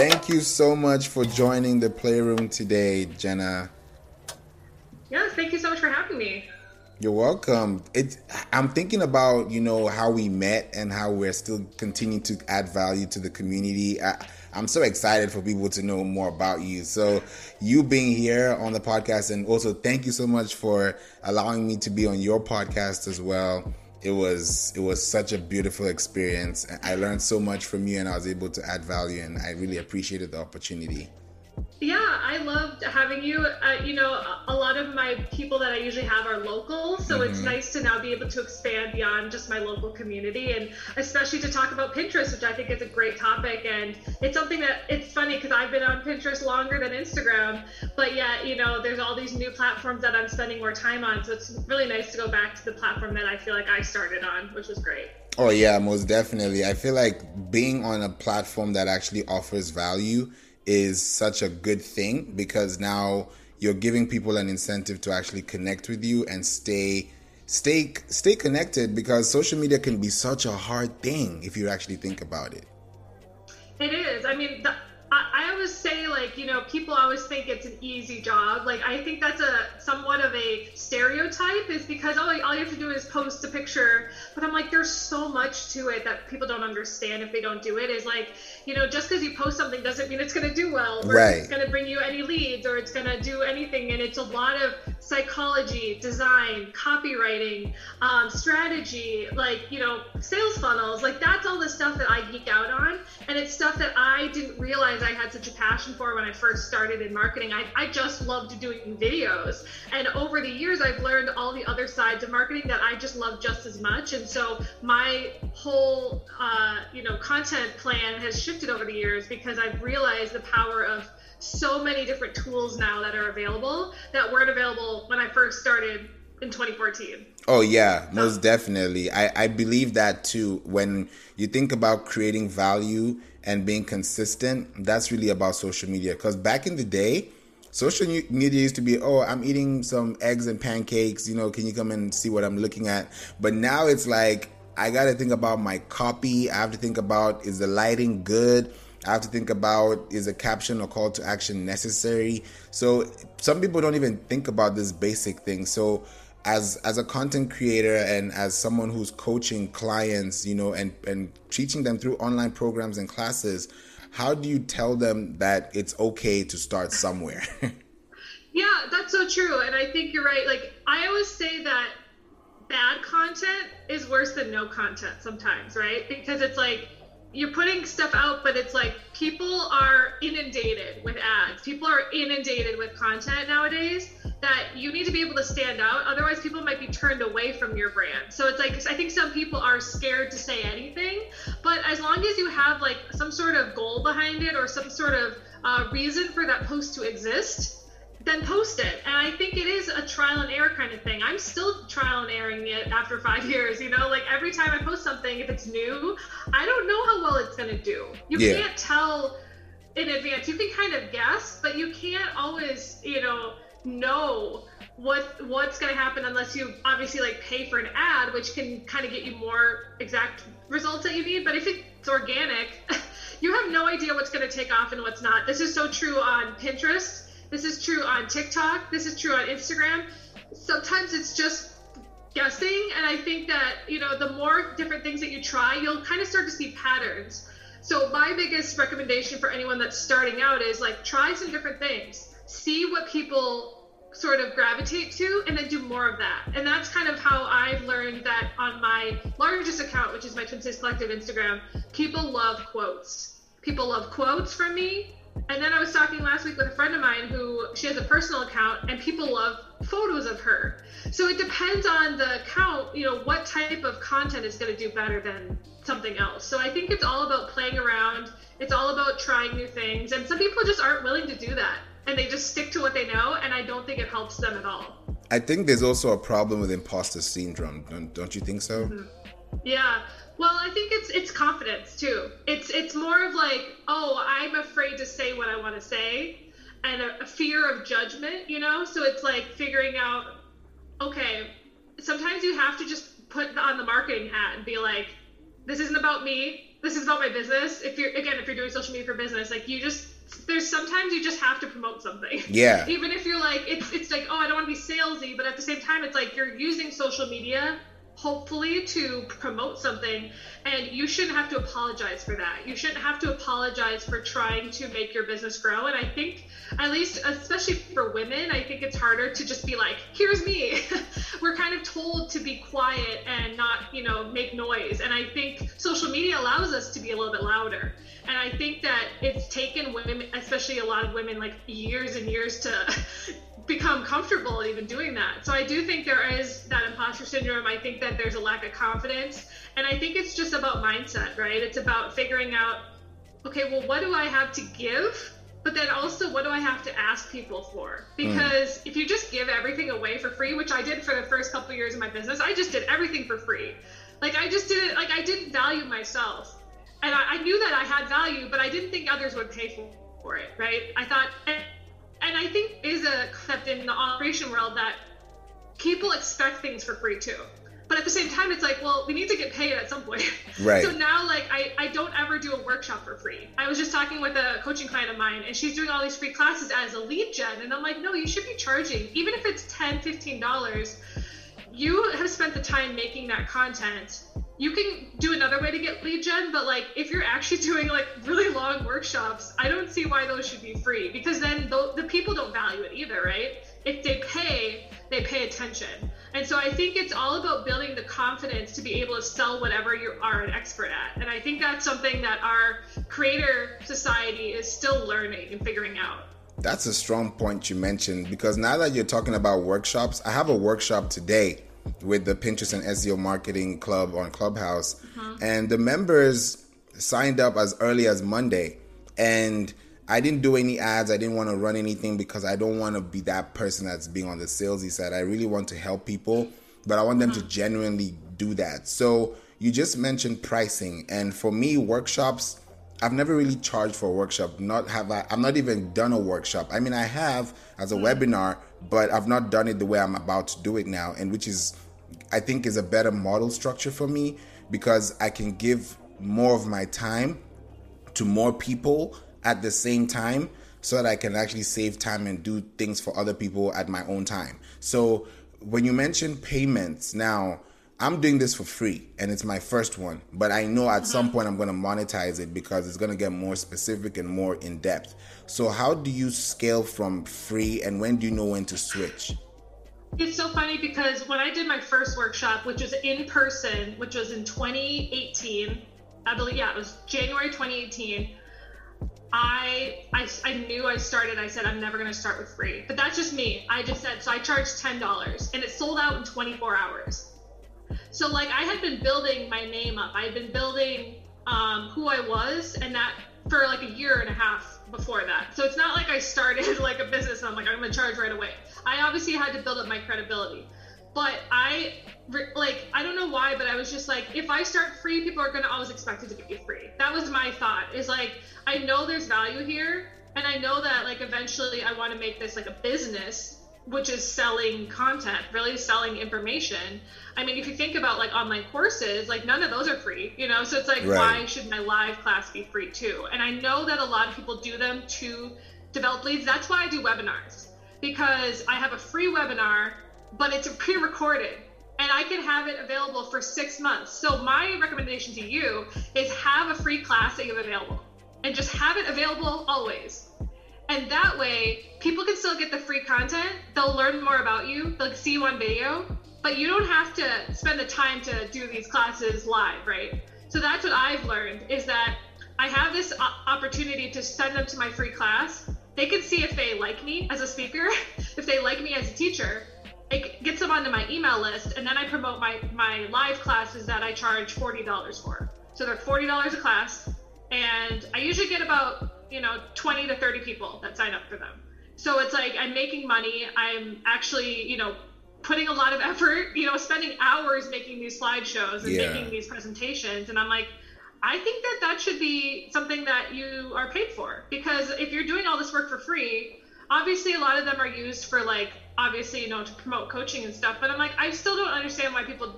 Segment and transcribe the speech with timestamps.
[0.00, 3.68] Thank you so much for joining the Playroom today, Jenna.
[5.10, 6.46] Yes, thank you so much for having me.
[7.00, 7.84] You're welcome.
[7.92, 8.16] It,
[8.50, 12.70] I'm thinking about you know how we met and how we're still continuing to add
[12.70, 14.00] value to the community.
[14.00, 14.16] I,
[14.54, 16.84] I'm so excited for people to know more about you.
[16.84, 17.22] So,
[17.60, 21.76] you being here on the podcast, and also thank you so much for allowing me
[21.76, 23.70] to be on your podcast as well.
[24.02, 26.66] It was it was such a beautiful experience.
[26.82, 29.50] I learned so much from you, and I was able to add value, and I
[29.50, 31.08] really appreciated the opportunity.
[31.80, 33.38] Yeah, I loved having you.
[33.38, 37.18] Uh, you know, a lot of my people that I usually have are local, so
[37.18, 37.30] mm-hmm.
[37.30, 41.40] it's nice to now be able to expand beyond just my local community, and especially
[41.40, 43.64] to talk about Pinterest, which I think is a great topic.
[43.64, 47.64] And it's something that it's funny because I've been on Pinterest longer than Instagram,
[47.96, 51.24] but yet you know, there's all these new platforms that I'm spending more time on.
[51.24, 53.80] So it's really nice to go back to the platform that I feel like I
[53.80, 55.08] started on, which was great.
[55.38, 56.66] Oh yeah, most definitely.
[56.66, 60.30] I feel like being on a platform that actually offers value
[60.66, 63.28] is such a good thing because now
[63.58, 67.10] you're giving people an incentive to actually connect with you and stay
[67.46, 71.96] stay stay connected because social media can be such a hard thing if you actually
[71.96, 72.66] think about it.
[73.80, 74.24] It is.
[74.24, 74.74] I mean, the,
[75.12, 78.66] I, I always say like you know people always think it's an easy job.
[78.66, 82.72] Like I think that's a somewhat of a stereotype is because all, all you have
[82.72, 84.10] to do is post a picture.
[84.34, 87.62] But I'm like there's so much to it that people don't understand if they don't
[87.62, 87.90] do it.
[87.90, 88.28] Is like
[88.66, 91.14] you know just because you post something doesn't mean it's going to do well or
[91.14, 91.38] right.
[91.38, 93.90] it's going to bring you any leads or it's going to do anything.
[93.92, 101.02] And it's a lot of psychology, design, copywriting, um, strategy, like you know sales funnels.
[101.02, 104.28] Like that's all the stuff that I geek out on, and it's stuff that I
[104.28, 107.52] didn't realize I had such a passion for when I first started in marketing.
[107.52, 109.66] I, I just loved doing videos.
[109.92, 113.16] And over the years, I've learned all the other sides of marketing that I just
[113.16, 114.12] love just as much.
[114.12, 119.58] And so my whole, uh, you know, content plan has shifted over the years because
[119.58, 124.50] I've realized the power of so many different tools now that are available that weren't
[124.50, 126.08] available when I first started
[126.42, 127.26] in 2014.
[127.48, 129.10] Oh yeah, most definitely.
[129.10, 130.60] I, I believe that too.
[130.64, 136.14] When you think about creating value and being consistent, that's really about social media.
[136.14, 137.28] Because back in the day,
[137.70, 141.28] social media used to be, oh, I'm eating some eggs and pancakes.
[141.28, 143.08] You know, can you come and see what I'm looking at?
[143.40, 146.50] But now it's like I got to think about my copy.
[146.50, 148.72] I have to think about is the lighting good.
[149.06, 152.44] I have to think about is a caption or call to action necessary.
[152.70, 153.04] So
[153.36, 155.66] some people don't even think about this basic thing.
[155.66, 156.04] So
[156.46, 161.30] as as a content creator and as someone who's coaching clients you know and and
[161.50, 163.68] teaching them through online programs and classes
[164.10, 167.42] how do you tell them that it's okay to start somewhere
[168.54, 171.88] yeah that's so true and i think you're right like i always say that
[172.70, 176.88] bad content is worse than no content sometimes right because it's like
[177.32, 181.62] you're putting stuff out, but it's like people are inundated with ads.
[181.62, 184.10] People are inundated with content nowadays
[184.42, 186.02] that you need to be able to stand out.
[186.06, 188.32] Otherwise, people might be turned away from your brand.
[188.32, 191.20] So it's like, I think some people are scared to say anything,
[191.62, 194.90] but as long as you have like some sort of goal behind it or some
[194.90, 197.79] sort of uh, reason for that post to exist,
[198.24, 199.00] then post it.
[199.06, 201.22] And I think it is a trial and error kind of thing.
[201.22, 203.80] I'm still trial and erroring it after five years.
[203.80, 206.16] You know, like every time I post something, if it's new,
[206.52, 208.06] I don't know how well it's going to do.
[208.28, 208.54] You yeah.
[208.54, 209.38] can't tell
[209.96, 210.48] in advance.
[210.48, 213.54] You can kind of guess, but you can't always, you know,
[213.84, 214.64] know
[214.96, 218.82] what what's going to happen unless you obviously like pay for an ad, which can
[218.82, 221.44] kind of get you more exact results that you need.
[221.44, 222.68] But if it's organic,
[223.40, 225.46] you have no idea what's going to take off and what's not.
[225.46, 228.90] This is so true on Pinterest this is true on TikTok.
[228.90, 230.06] This is true on Instagram.
[230.52, 231.72] Sometimes it's just
[232.34, 232.90] guessing.
[232.96, 236.20] And I think that, you know, the more different things that you try, you'll kind
[236.20, 237.48] of start to see patterns.
[237.80, 242.28] So my biggest recommendation for anyone that's starting out is like try some different things.
[242.46, 246.42] See what people sort of gravitate to and then do more of that.
[246.54, 250.44] And that's kind of how I've learned that on my largest account, which is my
[250.44, 251.60] Twin Cities Collective Instagram,
[251.92, 253.40] people love quotes.
[253.62, 255.14] People love quotes from me
[255.48, 257.96] and then I was talking last week with a friend of mine who she has
[257.96, 260.82] a personal account and people love photos of her.
[261.10, 264.78] So it depends on the account, you know, what type of content is going to
[264.78, 266.44] do better than something else.
[266.44, 268.30] So I think it's all about playing around.
[268.58, 270.12] It's all about trying new things.
[270.12, 272.94] And some people just aren't willing to do that and they just stick to what
[272.94, 273.34] they know.
[273.42, 274.96] And I don't think it helps them at all.
[275.30, 277.84] I think there's also a problem with imposter syndrome.
[277.88, 278.86] Don't, don't you think so?
[278.86, 279.56] Mm-hmm.
[279.64, 280.02] Yeah.
[280.40, 282.30] Well, I think it's it's confidence too.
[282.48, 286.32] It's it's more of like, oh, I'm afraid to say what I want to say,
[286.84, 288.48] and a, a fear of judgment.
[288.48, 290.24] You know, so it's like figuring out,
[291.02, 291.44] okay,
[292.00, 295.16] sometimes you have to just put on the marketing hat and be like,
[295.66, 296.58] this isn't about me.
[296.82, 297.82] this is about my business.
[297.82, 300.06] If you're again, if you're doing social media for business, like you just
[300.46, 302.42] there's sometimes you just have to promote something.
[302.48, 302.84] Yeah.
[302.88, 305.46] Even if you're like it's it's like, oh, I don't want to be salesy, but
[305.46, 307.78] at the same time it's like you're using social media
[308.20, 310.30] hopefully to promote something
[310.66, 312.66] and you shouldn't have to apologize for that.
[312.66, 316.44] You shouldn't have to apologize for trying to make your business grow and i think
[316.78, 320.80] at least especially for women i think it's harder to just be like here's me.
[321.40, 325.24] We're kind of told to be quiet and not you know make noise and i
[325.24, 327.94] think social media allows us to be a little bit louder
[328.28, 332.28] and i think that it's taken women especially a lot of women like years and
[332.28, 332.72] years to
[333.70, 335.46] become comfortable even doing that.
[335.46, 337.66] So I do think there is that imposter syndrome.
[337.66, 339.46] I think that there's a lack of confidence.
[339.76, 341.62] And I think it's just about mindset, right?
[341.62, 342.78] It's about figuring out,
[343.46, 345.32] okay, well, what do I have to give?
[345.62, 348.06] But then also, what do I have to ask people for?
[348.16, 348.86] Because mm.
[348.86, 351.70] if you just give everything away for free, which I did for the first couple
[351.70, 353.76] of years of my business, I just did everything for free.
[354.20, 356.56] Like I just didn't like I didn't value myself,
[357.02, 359.68] and I, I knew that I had value, but I didn't think others would pay
[359.74, 359.86] for,
[360.22, 360.82] for it, right?
[360.96, 361.28] I thought,
[362.22, 364.96] and I think is a concept in the operation world that
[365.78, 367.36] people expect things for free too.
[367.88, 370.02] But at the same time, it's like, well, we need to get paid at some
[370.02, 370.22] point.
[370.60, 370.82] Right.
[370.84, 373.48] So now, like, I, I don't ever do a workshop for free.
[373.56, 376.16] I was just talking with a coaching client of mine, and she's doing all these
[376.16, 377.62] free classes as a lead gen.
[377.62, 380.96] And I'm like, no, you should be charging, even if it's $10, $15.
[381.72, 384.20] You have spent the time making that content
[384.60, 387.88] you can do another way to get lead gen, but like if you're actually doing
[387.88, 391.94] like really long workshops, I don't see why those should be free because then the,
[396.80, 400.40] think it's all about building the confidence to be able to sell whatever you are
[400.40, 401.20] an expert at.
[401.20, 402.78] And I think that's something that our
[403.10, 406.24] creator society is still learning and figuring out.
[406.56, 410.48] That's a strong point you mentioned because now that you're talking about workshops, I have
[410.48, 411.58] a workshop today
[412.00, 415.36] with the Pinterest and SEO Marketing Club on Clubhouse, uh-huh.
[415.42, 418.78] and the members signed up as early as Monday,
[419.18, 419.72] and
[420.08, 421.10] I didn't do any ads.
[421.10, 424.08] I didn't want to run anything because I don't want to be that person that's
[424.08, 425.12] being on the salesy side.
[425.12, 426.48] I really want to help people,
[426.86, 428.88] but I want them to genuinely do that.
[428.88, 432.60] So you just mentioned pricing, and for me, workshops.
[433.02, 434.60] I've never really charged for a workshop.
[434.60, 435.24] Not have I?
[435.30, 436.68] I've not even done a workshop.
[436.70, 438.02] I mean, I have as a mm.
[438.02, 438.58] webinar,
[438.90, 441.48] but I've not done it the way I'm about to do it now, and which
[441.48, 441.74] is,
[442.30, 444.36] I think, is a better model structure for me
[444.70, 447.40] because I can give more of my time
[448.14, 450.50] to more people at the same time
[450.82, 454.04] so that I can actually save time and do things for other people at my
[454.06, 454.58] own time.
[454.80, 455.26] So
[455.60, 457.60] when you mention payments, now
[457.98, 461.26] I'm doing this for free and it's my first one, but I know at some
[461.26, 461.34] mm-hmm.
[461.34, 464.54] point I'm going to monetize it because it's going to get more specific and more
[464.56, 465.14] in depth.
[465.46, 469.34] So, how do you scale from free and when do you know when to switch?
[470.18, 474.14] It's so funny because when I did my first workshop, which was in person, which
[474.14, 475.82] was in 2018,
[476.26, 478.30] I believe, yeah, it was January 2018.
[479.32, 481.38] I, I, I knew I started.
[481.38, 483.64] I said I'm never going to start with free, but that's just me.
[483.68, 484.30] I just said so.
[484.30, 487.26] I charged ten dollars, and it sold out in 24 hours.
[488.10, 490.12] So like I had been building my name up.
[490.14, 491.16] I had been building
[491.46, 493.14] um, who I was, and that
[493.48, 495.54] for like a year and a half before that.
[495.54, 498.18] So it's not like I started like a business and I'm like I'm gonna charge
[498.18, 498.50] right away.
[498.84, 500.68] I obviously had to build up my credibility.
[501.12, 501.94] But I
[502.54, 505.42] like I don't know why, but I was just like, if I start free, people
[505.42, 506.90] are gonna always expect it to be free.
[506.98, 507.94] That was my thought.
[507.94, 508.32] Is like
[508.66, 512.38] I know there's value here, and I know that like eventually I want to make
[512.38, 513.56] this like a business
[513.86, 517.00] which is selling content, really selling information.
[517.36, 520.32] I mean, if you think about like online courses, like none of those are free,
[520.36, 520.64] you know?
[520.64, 521.16] So it's like, right.
[521.16, 523.26] why should my live class be free too?
[523.32, 525.52] And I know that a lot of people do them to
[525.92, 526.44] develop leads.
[526.44, 527.68] That's why I do webinars
[528.00, 529.92] because I have a free webinar,
[530.40, 531.58] but it's pre recorded
[532.00, 534.20] and I can have it available for six months.
[534.20, 538.02] So my recommendation to you is have a free class that you have available
[538.42, 540.30] and just have it available always
[540.90, 543.60] and that way, people can still get the free content.
[543.76, 544.96] They'll learn more about you.
[544.98, 546.04] They'll see you on video,
[546.42, 550.12] but you don't have to spend the time to do these classes live, right?
[550.48, 552.16] So that's what I've learned is that
[552.58, 553.12] I have this
[553.46, 555.64] opportunity to send them to my free class.
[555.96, 557.86] They can see if they like me as a speaker,
[558.36, 559.69] if they like me as a teacher.
[560.10, 563.86] It gets them onto my email list, and then I promote my my live classes
[563.86, 565.50] that I charge forty dollars for.
[565.74, 567.08] So they're forty dollars a class,
[567.50, 571.36] and I usually get about you know 20 to 30 people that sign up for
[571.36, 571.60] them
[571.96, 574.96] so it's like i'm making money i'm actually you know
[575.42, 579.12] putting a lot of effort you know spending hours making these slideshows and yeah.
[579.12, 580.66] making these presentations and i'm like
[581.22, 585.26] i think that that should be something that you are paid for because if you're
[585.26, 586.59] doing all this work for free
[586.90, 590.44] obviously a lot of them are used for like obviously you know to promote coaching
[590.44, 592.54] and stuff but i'm like i still don't understand why people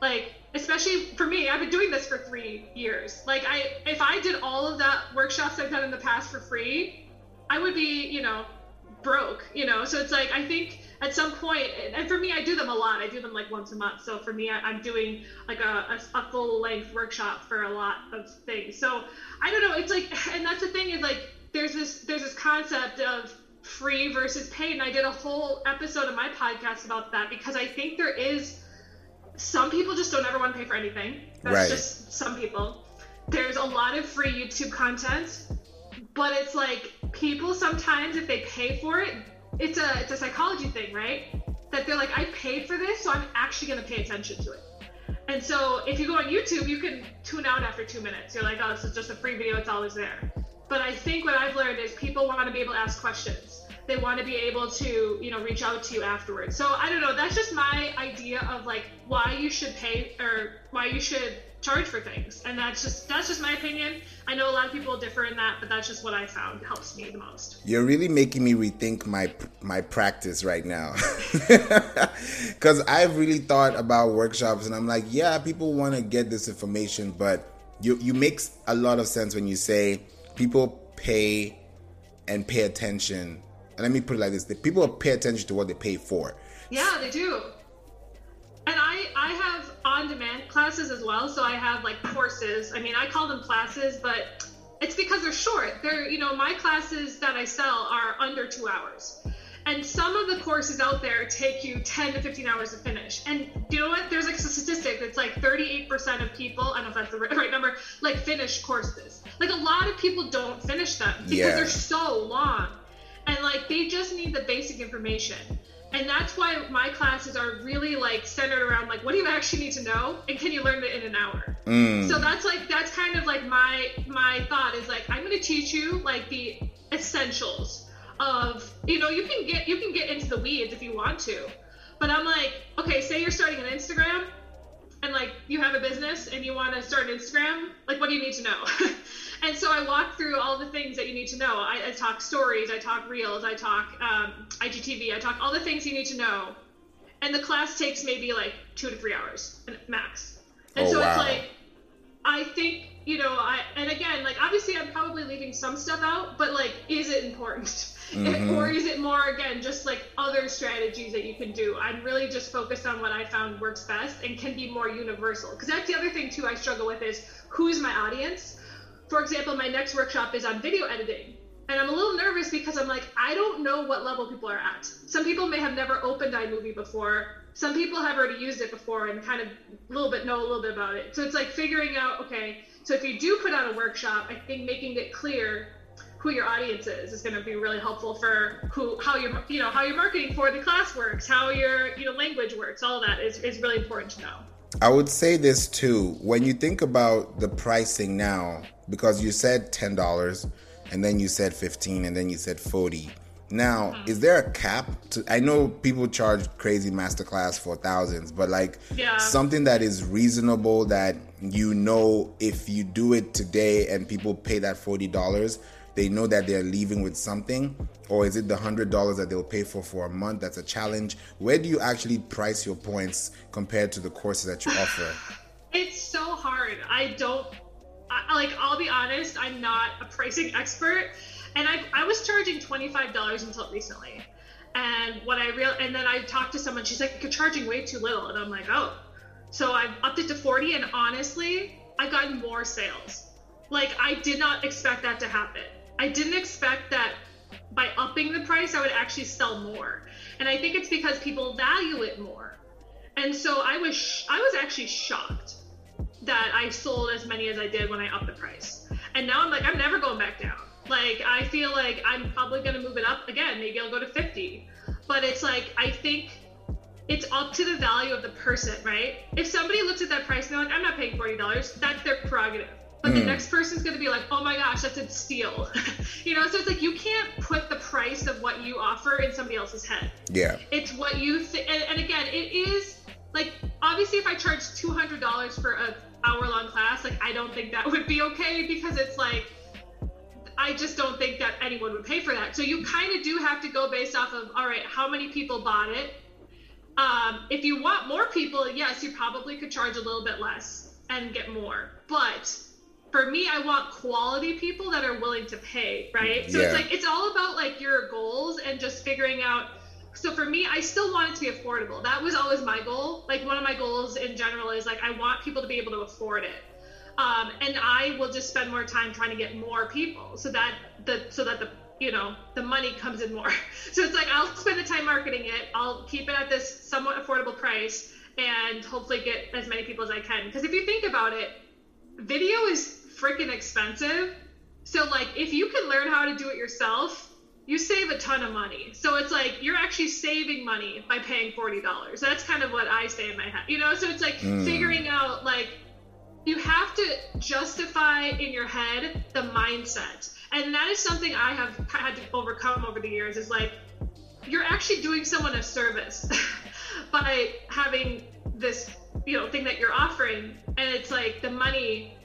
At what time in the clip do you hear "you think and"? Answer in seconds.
281.18-281.82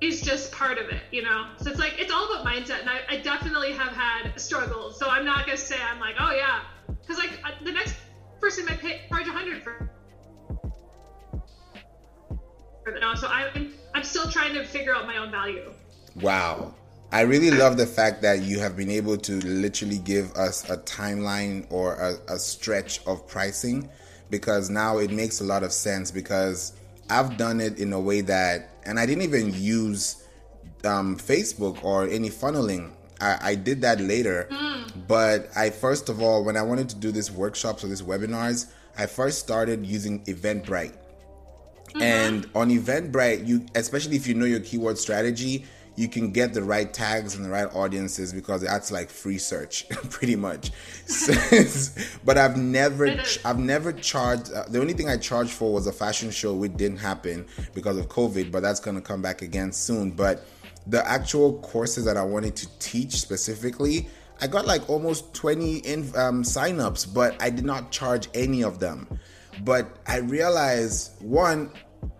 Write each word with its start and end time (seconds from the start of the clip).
is 0.00 0.20
just 0.20 0.52
part 0.52 0.78
of 0.78 0.88
it, 0.88 1.02
you 1.10 1.22
know? 1.22 1.46
So 1.58 1.70
it's 1.70 1.78
like 1.78 1.94
it's 1.98 2.12
all 2.12 2.32
about 2.32 2.46
mindset 2.46 2.80
and 2.80 2.90
I, 2.90 3.00
I 3.08 3.16
definitely 3.18 3.72
have 3.72 3.92
had 3.92 4.38
struggles. 4.38 4.98
So 4.98 5.08
I'm 5.08 5.24
not 5.24 5.46
gonna 5.46 5.56
say 5.56 5.76
I'm 5.80 6.00
like, 6.00 6.16
oh 6.18 6.32
yeah. 6.32 6.60
Because 6.86 7.18
like 7.18 7.38
uh, 7.44 7.50
the 7.64 7.72
next 7.72 7.96
person 8.40 8.64
might 8.66 8.80
pay 8.80 9.02
charge 9.08 9.26
a 9.26 9.32
hundred 9.32 9.62
for 9.62 9.78
you 9.80 9.88
so 13.16 13.28
I'm 13.28 13.72
I'm 13.94 14.04
still 14.04 14.30
trying 14.30 14.54
to 14.54 14.64
figure 14.64 14.94
out 14.94 15.06
my 15.06 15.16
own 15.16 15.30
value. 15.30 15.72
Wow. 16.20 16.74
I 17.12 17.22
really 17.22 17.50
love 17.50 17.76
the 17.76 17.86
fact 17.86 18.20
that 18.22 18.42
you 18.42 18.58
have 18.58 18.76
been 18.76 18.90
able 18.90 19.16
to 19.16 19.36
literally 19.46 19.98
give 19.98 20.32
us 20.32 20.68
a 20.68 20.76
timeline 20.78 21.66
or 21.70 21.94
a, 21.94 22.34
a 22.34 22.38
stretch 22.38 23.00
of 23.06 23.26
pricing 23.28 23.88
because 24.28 24.70
now 24.70 24.98
it 24.98 25.10
makes 25.10 25.40
a 25.40 25.44
lot 25.44 25.62
of 25.62 25.72
sense 25.72 26.10
because 26.10 26.72
I've 27.08 27.36
done 27.36 27.60
it 27.60 27.78
in 27.78 27.92
a 27.92 28.00
way 28.00 28.20
that, 28.22 28.70
and 28.84 28.98
I 28.98 29.06
didn't 29.06 29.22
even 29.22 29.52
use 29.54 30.24
um, 30.84 31.16
Facebook 31.16 31.82
or 31.84 32.06
any 32.08 32.30
funneling. 32.30 32.90
I, 33.20 33.38
I 33.40 33.54
did 33.54 33.80
that 33.82 34.00
later, 34.00 34.48
but 35.06 35.48
I 35.56 35.70
first 35.70 36.08
of 36.08 36.20
all, 36.20 36.44
when 36.44 36.56
I 36.56 36.62
wanted 36.62 36.88
to 36.90 36.96
do 36.96 37.10
these 37.12 37.30
workshops 37.30 37.84
or 37.84 37.88
these 37.88 38.02
webinars, 38.02 38.66
I 38.98 39.06
first 39.06 39.38
started 39.38 39.86
using 39.86 40.24
Eventbrite. 40.24 40.94
And 42.00 42.48
on 42.54 42.70
Eventbrite, 42.70 43.46
you 43.46 43.64
especially 43.74 44.16
if 44.16 44.26
you 44.26 44.34
know 44.34 44.44
your 44.44 44.60
keyword 44.60 44.98
strategy, 44.98 45.64
you 45.96 46.08
can 46.08 46.30
get 46.30 46.52
the 46.52 46.62
right 46.62 46.92
tags 46.92 47.34
and 47.34 47.44
the 47.44 47.48
right 47.48 47.68
audiences 47.74 48.32
because 48.32 48.60
that's 48.60 48.92
like 48.92 49.08
free 49.08 49.38
search, 49.38 49.88
pretty 50.10 50.36
much. 50.36 50.70
But 52.24 52.38
I've 52.38 52.56
never, 52.56 53.22
I've 53.44 53.58
never 53.58 53.92
charged. 53.92 54.52
Uh, 54.52 54.64
the 54.68 54.80
only 54.80 54.92
thing 54.92 55.08
I 55.08 55.16
charged 55.16 55.52
for 55.52 55.72
was 55.72 55.86
a 55.86 55.92
fashion 55.92 56.30
show, 56.30 56.54
which 56.54 56.76
didn't 56.76 56.98
happen 56.98 57.46
because 57.74 57.96
of 57.96 58.08
COVID. 58.08 58.50
But 58.50 58.62
that's 58.62 58.80
gonna 58.80 59.00
come 59.00 59.22
back 59.22 59.42
again 59.42 59.72
soon. 59.72 60.10
But 60.10 60.44
the 60.86 61.08
actual 61.08 61.60
courses 61.60 62.04
that 62.04 62.16
I 62.16 62.24
wanted 62.24 62.56
to 62.56 62.78
teach 62.78 63.12
specifically, 63.20 64.08
I 64.40 64.46
got 64.46 64.66
like 64.66 64.88
almost 64.90 65.32
20 65.34 65.78
in, 65.78 66.00
um, 66.16 66.42
signups, 66.42 67.12
but 67.12 67.40
I 67.42 67.50
did 67.50 67.64
not 67.64 67.90
charge 67.90 68.28
any 68.34 68.62
of 68.62 68.80
them. 68.80 69.18
But 69.64 69.96
I 70.06 70.18
realized 70.18 71.22
one, 71.22 71.70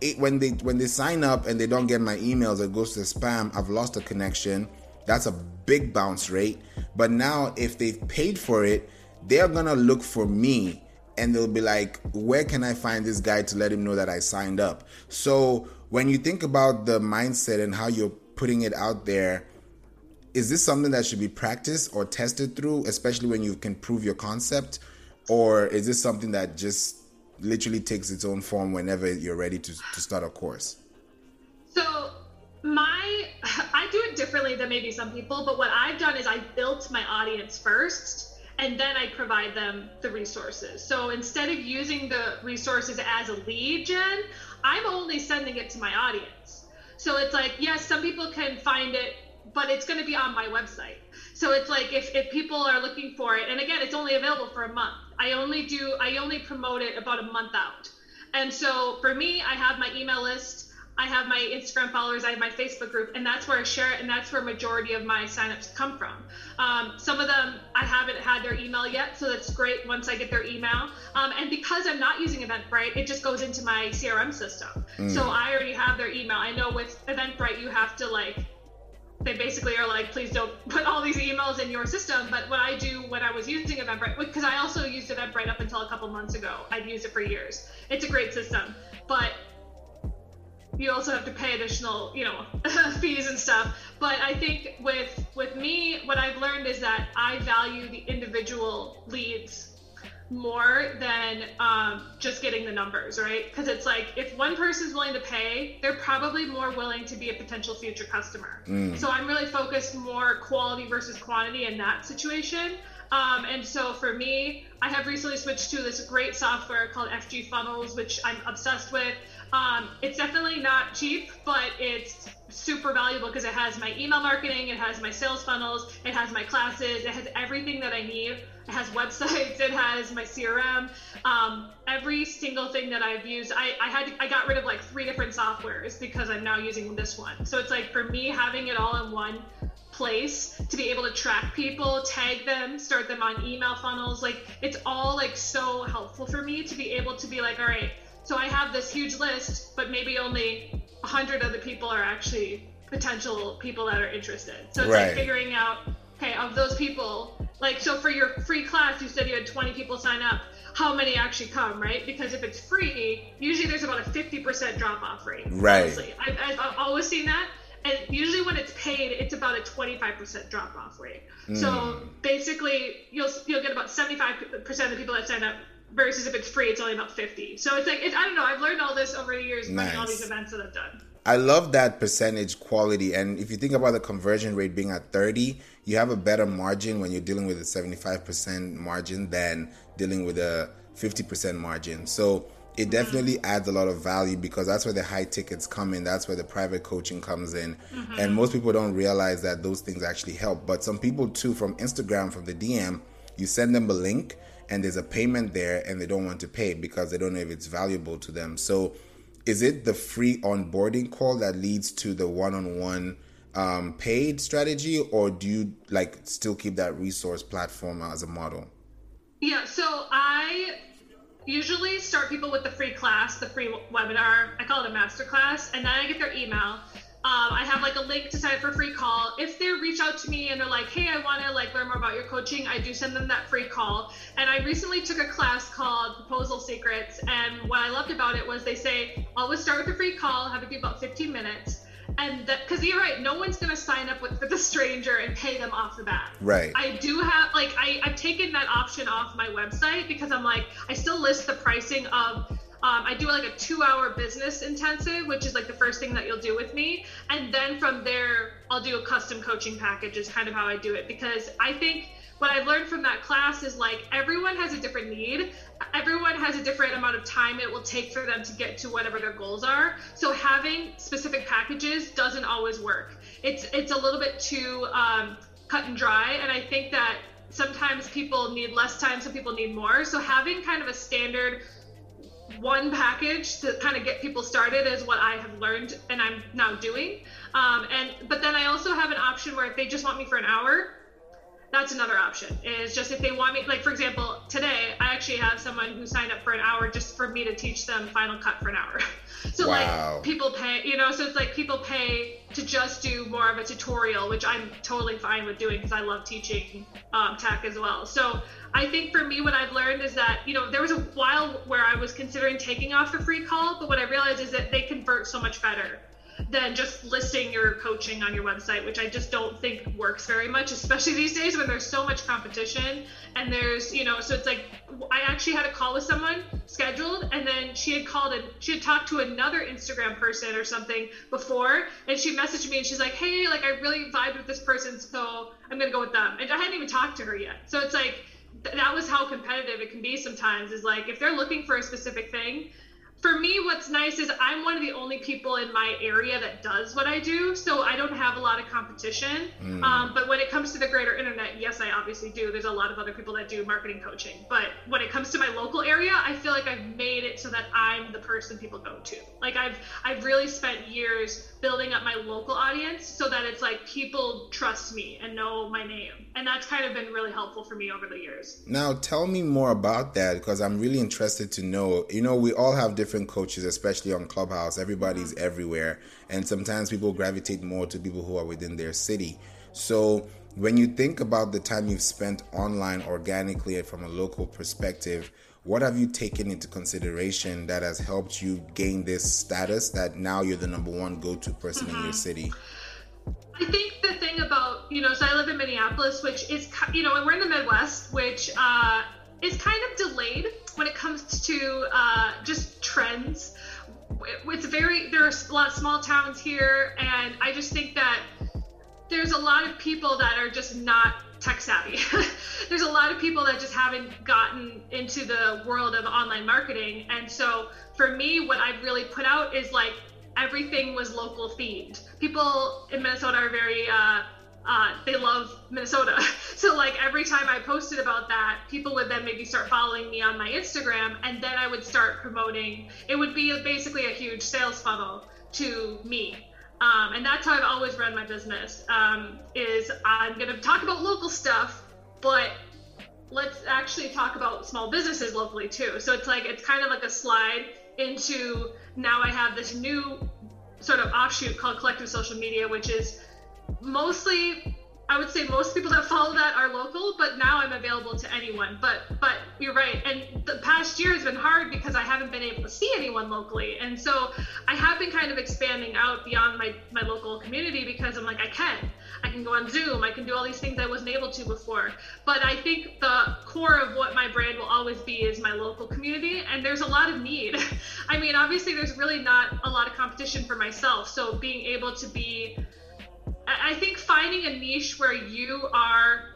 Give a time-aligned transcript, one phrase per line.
[0.00, 2.94] it, when they when they sign up and they don't get my emails, it goes
[2.94, 3.54] to spam.
[3.56, 4.68] I've lost a connection.
[5.06, 6.60] That's a big bounce rate.
[6.96, 8.90] But now, if they've paid for it,
[9.26, 10.82] they're gonna look for me
[11.18, 14.08] and they'll be like, where can I find this guy to let him know that
[14.08, 14.84] I signed up?
[15.08, 19.46] So when you think about the mindset and how you're putting it out there,
[20.34, 24.04] is this something that should be practiced or tested through, especially when you can prove
[24.04, 24.80] your concept?
[25.28, 26.96] Or is this something that just
[27.40, 30.76] literally takes its own form whenever you're ready to, to start a course?
[31.72, 32.10] So
[32.62, 36.38] my I do it differently than maybe some people, but what I've done is I
[36.54, 40.82] built my audience first and then I provide them the resources.
[40.82, 44.20] So instead of using the resources as a lead gen,
[44.64, 46.64] I'm only sending it to my audience.
[46.96, 49.14] So it's like, yes, some people can find it,
[49.56, 50.98] but it's going to be on my website.
[51.32, 54.50] So it's like if, if people are looking for it, and again, it's only available
[54.52, 54.98] for a month.
[55.18, 57.88] I only do I only promote it about a month out.
[58.34, 60.66] And so for me, I have my email list,
[60.98, 63.92] I have my Instagram followers, I have my Facebook group, and that's where I share
[63.92, 66.24] it, and that's where majority of my signups come from.
[66.58, 70.16] Um, some of them I haven't had their email yet, so that's great once I
[70.16, 70.90] get their email.
[71.14, 74.84] Um, and because I'm not using Eventbrite, it just goes into my CRM system.
[75.08, 76.36] So I already have their email.
[76.36, 78.36] I know with Eventbrite, you have to like
[79.22, 82.28] they basically are like, please don't put all these emails in your system.
[82.30, 85.60] But what I do when I was using Eventbrite, because I also used Eventbrite up
[85.60, 87.68] until a couple months ago, I'd used it for years.
[87.90, 88.74] It's a great system,
[89.08, 89.32] but
[90.78, 92.44] you also have to pay additional, you know,
[93.00, 93.76] fees and stuff.
[93.98, 99.02] But I think with with me, what I've learned is that I value the individual
[99.06, 99.75] leads
[100.30, 103.44] more than um, just getting the numbers, right?
[103.50, 107.30] Because it's like if one person's willing to pay, they're probably more willing to be
[107.30, 108.60] a potential future customer.
[108.96, 112.76] So I'm really focused more quality versus quantity in that situation.
[113.12, 117.48] Um, and so for me, I have recently switched to this great software called FG
[117.48, 119.14] Funnels, which I'm obsessed with.
[119.56, 124.68] Um, it's definitely not cheap, but it's super valuable because it has my email marketing,
[124.68, 128.32] it has my sales funnels, it has my classes, it has everything that I need.
[128.68, 130.90] It has websites, it has my CRM,
[131.24, 133.50] um, every single thing that I've used.
[133.56, 136.94] I, I had I got rid of like three different softwares because I'm now using
[136.94, 137.46] this one.
[137.46, 139.42] So it's like for me having it all in one
[139.90, 144.22] place to be able to track people, tag them, start them on email funnels.
[144.22, 147.66] Like it's all like so helpful for me to be able to be like, all
[147.66, 147.90] right,
[148.66, 153.56] have this huge list, but maybe only a hundred of the people are actually potential
[153.60, 154.66] people that are interested.
[154.72, 155.08] So it's Right.
[155.08, 155.78] like figuring out,
[156.16, 159.72] okay, of those people, like so for your free class you said you had 20
[159.72, 160.42] people sign up
[160.74, 165.02] how many actually come right because if it's free usually there's about a 50% drop
[165.02, 167.48] off rate right I've, I've, always seen that
[167.86, 171.56] and usually when it's paid it's about a 25% drop off rate mm.
[171.56, 175.56] so basically you'll you'll get about 75% of the people that sign up
[175.92, 178.44] versus if it's free it's only about 50 so it's like it, i don't know
[178.44, 179.96] i've learned all this over the years nice.
[179.96, 183.12] all these events that i've done I love that percentage quality.
[183.12, 186.46] And if you think about the conversion rate being at 30, you have a better
[186.46, 192.06] margin when you're dealing with a 75% margin than dealing with a 50% margin.
[192.06, 192.46] So
[192.76, 196.04] it definitely adds a lot of value because that's where the high tickets come in.
[196.04, 197.74] That's where the private coaching comes in.
[197.92, 198.20] Mm-hmm.
[198.20, 200.64] And most people don't realize that those things actually help.
[200.64, 203.00] But some people, too, from Instagram, from the DM,
[203.36, 204.36] you send them a link
[204.70, 207.40] and there's a payment there and they don't want to pay because they don't know
[207.40, 208.56] if it's valuable to them.
[208.56, 208.94] So
[209.46, 213.16] is it the free onboarding call that leads to the one-on-one
[213.54, 218.66] um, paid strategy or do you like still keep that resource platform as a model?
[219.40, 220.76] Yeah so i
[221.46, 224.50] usually start people with the free class the free webinar.
[224.58, 226.80] I call it a master class and then i get their email
[227.26, 229.34] um, I have like a link to sign up for free call.
[229.36, 231.88] If they reach out to me and they're like, "Hey, I want to like learn
[231.88, 234.12] more about your coaching," I do send them that free call.
[234.36, 238.46] And I recently took a class called Proposal Secrets, and what I loved about it
[238.46, 241.80] was they say always start with a free call, have it be about 15 minutes,
[242.16, 245.34] and that because you're right, no one's gonna sign up with, with a stranger and
[245.34, 246.30] pay them off the bat.
[246.40, 246.70] Right.
[246.76, 250.66] I do have like I I've taken that option off my website because I'm like
[250.88, 255.26] I still list the pricing of um, I do like a two hour business intensive,
[255.26, 257.04] which is like the first thing that you'll do with me.
[257.28, 260.76] And then from there, I'll do a custom coaching package, is kind of how I
[260.76, 261.08] do it.
[261.08, 265.08] Because I think what I've learned from that class is like everyone has a different
[265.08, 265.50] need.
[265.94, 268.88] Everyone has a different amount of time it will take for them to get to
[268.88, 269.96] whatever their goals are.
[270.14, 273.16] So having specific packages doesn't always work.
[273.42, 277.18] It's it's a little bit too um, cut and dry, and I think that
[277.50, 280.04] sometimes people need less time, some people need more.
[280.04, 281.62] So having kind of a standard
[282.60, 286.42] one package to kind of get people started is what I have learned and I'm
[286.52, 287.20] now doing.
[287.54, 290.24] Um, and but then I also have an option where if they just want me
[290.24, 290.95] for an hour,
[291.72, 292.58] that's another option.
[292.62, 296.06] Is just if they want me, like for example, today I actually have someone who
[296.06, 298.76] signed up for an hour just for me to teach them Final Cut for an
[298.76, 298.98] hour.
[299.52, 300.14] so wow.
[300.14, 303.58] like people pay, you know, so it's like people pay to just do more of
[303.58, 307.78] a tutorial, which I'm totally fine with doing because I love teaching um, tech as
[307.78, 308.06] well.
[308.06, 308.40] So
[308.72, 311.62] I think for me, what I've learned is that, you know, there was a while
[311.66, 314.70] where I was considering taking off the free call, but what I realized is that
[314.70, 316.00] they convert so much better
[316.50, 320.48] than just listing your coaching on your website, which I just don't think works very
[320.48, 324.46] much, especially these days when there's so much competition and there's, you know, so it's
[324.46, 324.64] like
[325.10, 328.72] I actually had a call with someone scheduled and then she had called and she
[328.72, 333.00] had talked to another Instagram person or something before and she messaged me and she's
[333.00, 336.36] like, Hey, like I really vibed with this person, so I'm gonna go with them.
[336.40, 337.56] And I hadn't even talked to her yet.
[337.66, 338.22] So it's like
[338.74, 341.82] that was how competitive it can be sometimes is like if they're looking for a
[341.82, 342.68] specific thing
[343.26, 346.62] for me, what's nice is I'm one of the only people in my area that
[346.62, 349.48] does what I do, so I don't have a lot of competition.
[349.60, 349.82] Mm.
[349.82, 352.52] Um, but when it comes to the greater internet, yes, I obviously do.
[352.52, 354.36] There's a lot of other people that do marketing coaching.
[354.48, 357.48] But when it comes to my local area, I feel like I've made it so
[357.50, 359.16] that I'm the person people go to.
[359.40, 363.84] Like I've I've really spent years building up my local audience so that it's like
[363.86, 367.74] people trust me and know my name, and that's kind of been really helpful for
[367.74, 368.62] me over the years.
[368.68, 372.06] Now, tell me more about that because I'm really interested to know.
[372.08, 374.76] You know, we all have different different coaches, especially on Clubhouse.
[374.76, 379.38] Everybody's everywhere, and sometimes people gravitate more to people who are within their city.
[379.72, 384.46] So, when you think about the time you've spent online organically and from a local
[384.46, 385.30] perspective,
[385.64, 390.42] what have you taken into consideration that has helped you gain this status that now
[390.42, 391.96] you're the number one go to person mm-hmm.
[391.96, 392.16] in your mm-hmm.
[392.16, 392.52] city?
[393.58, 397.02] I think the thing about, you know, so I live in Minneapolis, which is, you
[397.02, 399.02] know, we're in the Midwest, which uh,
[399.42, 400.46] is kind of delayed
[400.76, 403.54] when it comes to uh, just trends.
[404.46, 408.20] It's very there are a lot of small towns here, and I just think that
[409.08, 411.98] there's a lot of people that are just not tech savvy.
[412.68, 417.06] there's a lot of people that just haven't gotten into the world of online marketing,
[417.10, 419.94] and so for me, what I've really put out is like
[420.36, 422.00] everything was local themed.
[422.18, 424.22] People in Minnesota are very uh,
[424.66, 426.20] uh, they love Minnesota.
[426.56, 430.22] So like every time I posted about that, people would then maybe start following me
[430.22, 432.88] on my Instagram, and then I would start promoting.
[433.08, 436.48] It would be basically a huge sales funnel to me.
[436.80, 438.84] Um, and that's how I've always run my business.
[438.88, 441.82] Um, is I'm gonna talk about local stuff,
[442.22, 442.52] but
[443.30, 446.00] let's actually talk about small businesses locally too.
[446.00, 447.66] So it's like it's kind of like a slide
[447.98, 450.18] into now I have this new
[450.80, 453.20] sort of offshoot called Collective Social Media, which is
[453.80, 454.76] mostly
[455.08, 458.34] I would say most people that follow that are local, but now I'm available to
[458.34, 458.78] anyone.
[458.80, 460.02] But but you're right.
[460.04, 463.30] And the past year has been hard because I haven't been able to see anyone
[463.30, 463.76] locally.
[463.78, 464.32] And so
[464.66, 468.40] I have been kind of expanding out beyond my, my local community because I'm like,
[468.40, 468.90] I can.
[469.22, 470.02] I can go on Zoom.
[470.02, 471.92] I can do all these things I wasn't able to before.
[472.24, 475.86] But I think the core of what my brand will always be is my local
[475.86, 476.42] community.
[476.52, 477.54] And there's a lot of need.
[478.08, 481.08] I mean, obviously, there's really not a lot of competition for myself.
[481.08, 482.56] So being able to be
[483.46, 486.26] I think finding a niche where you are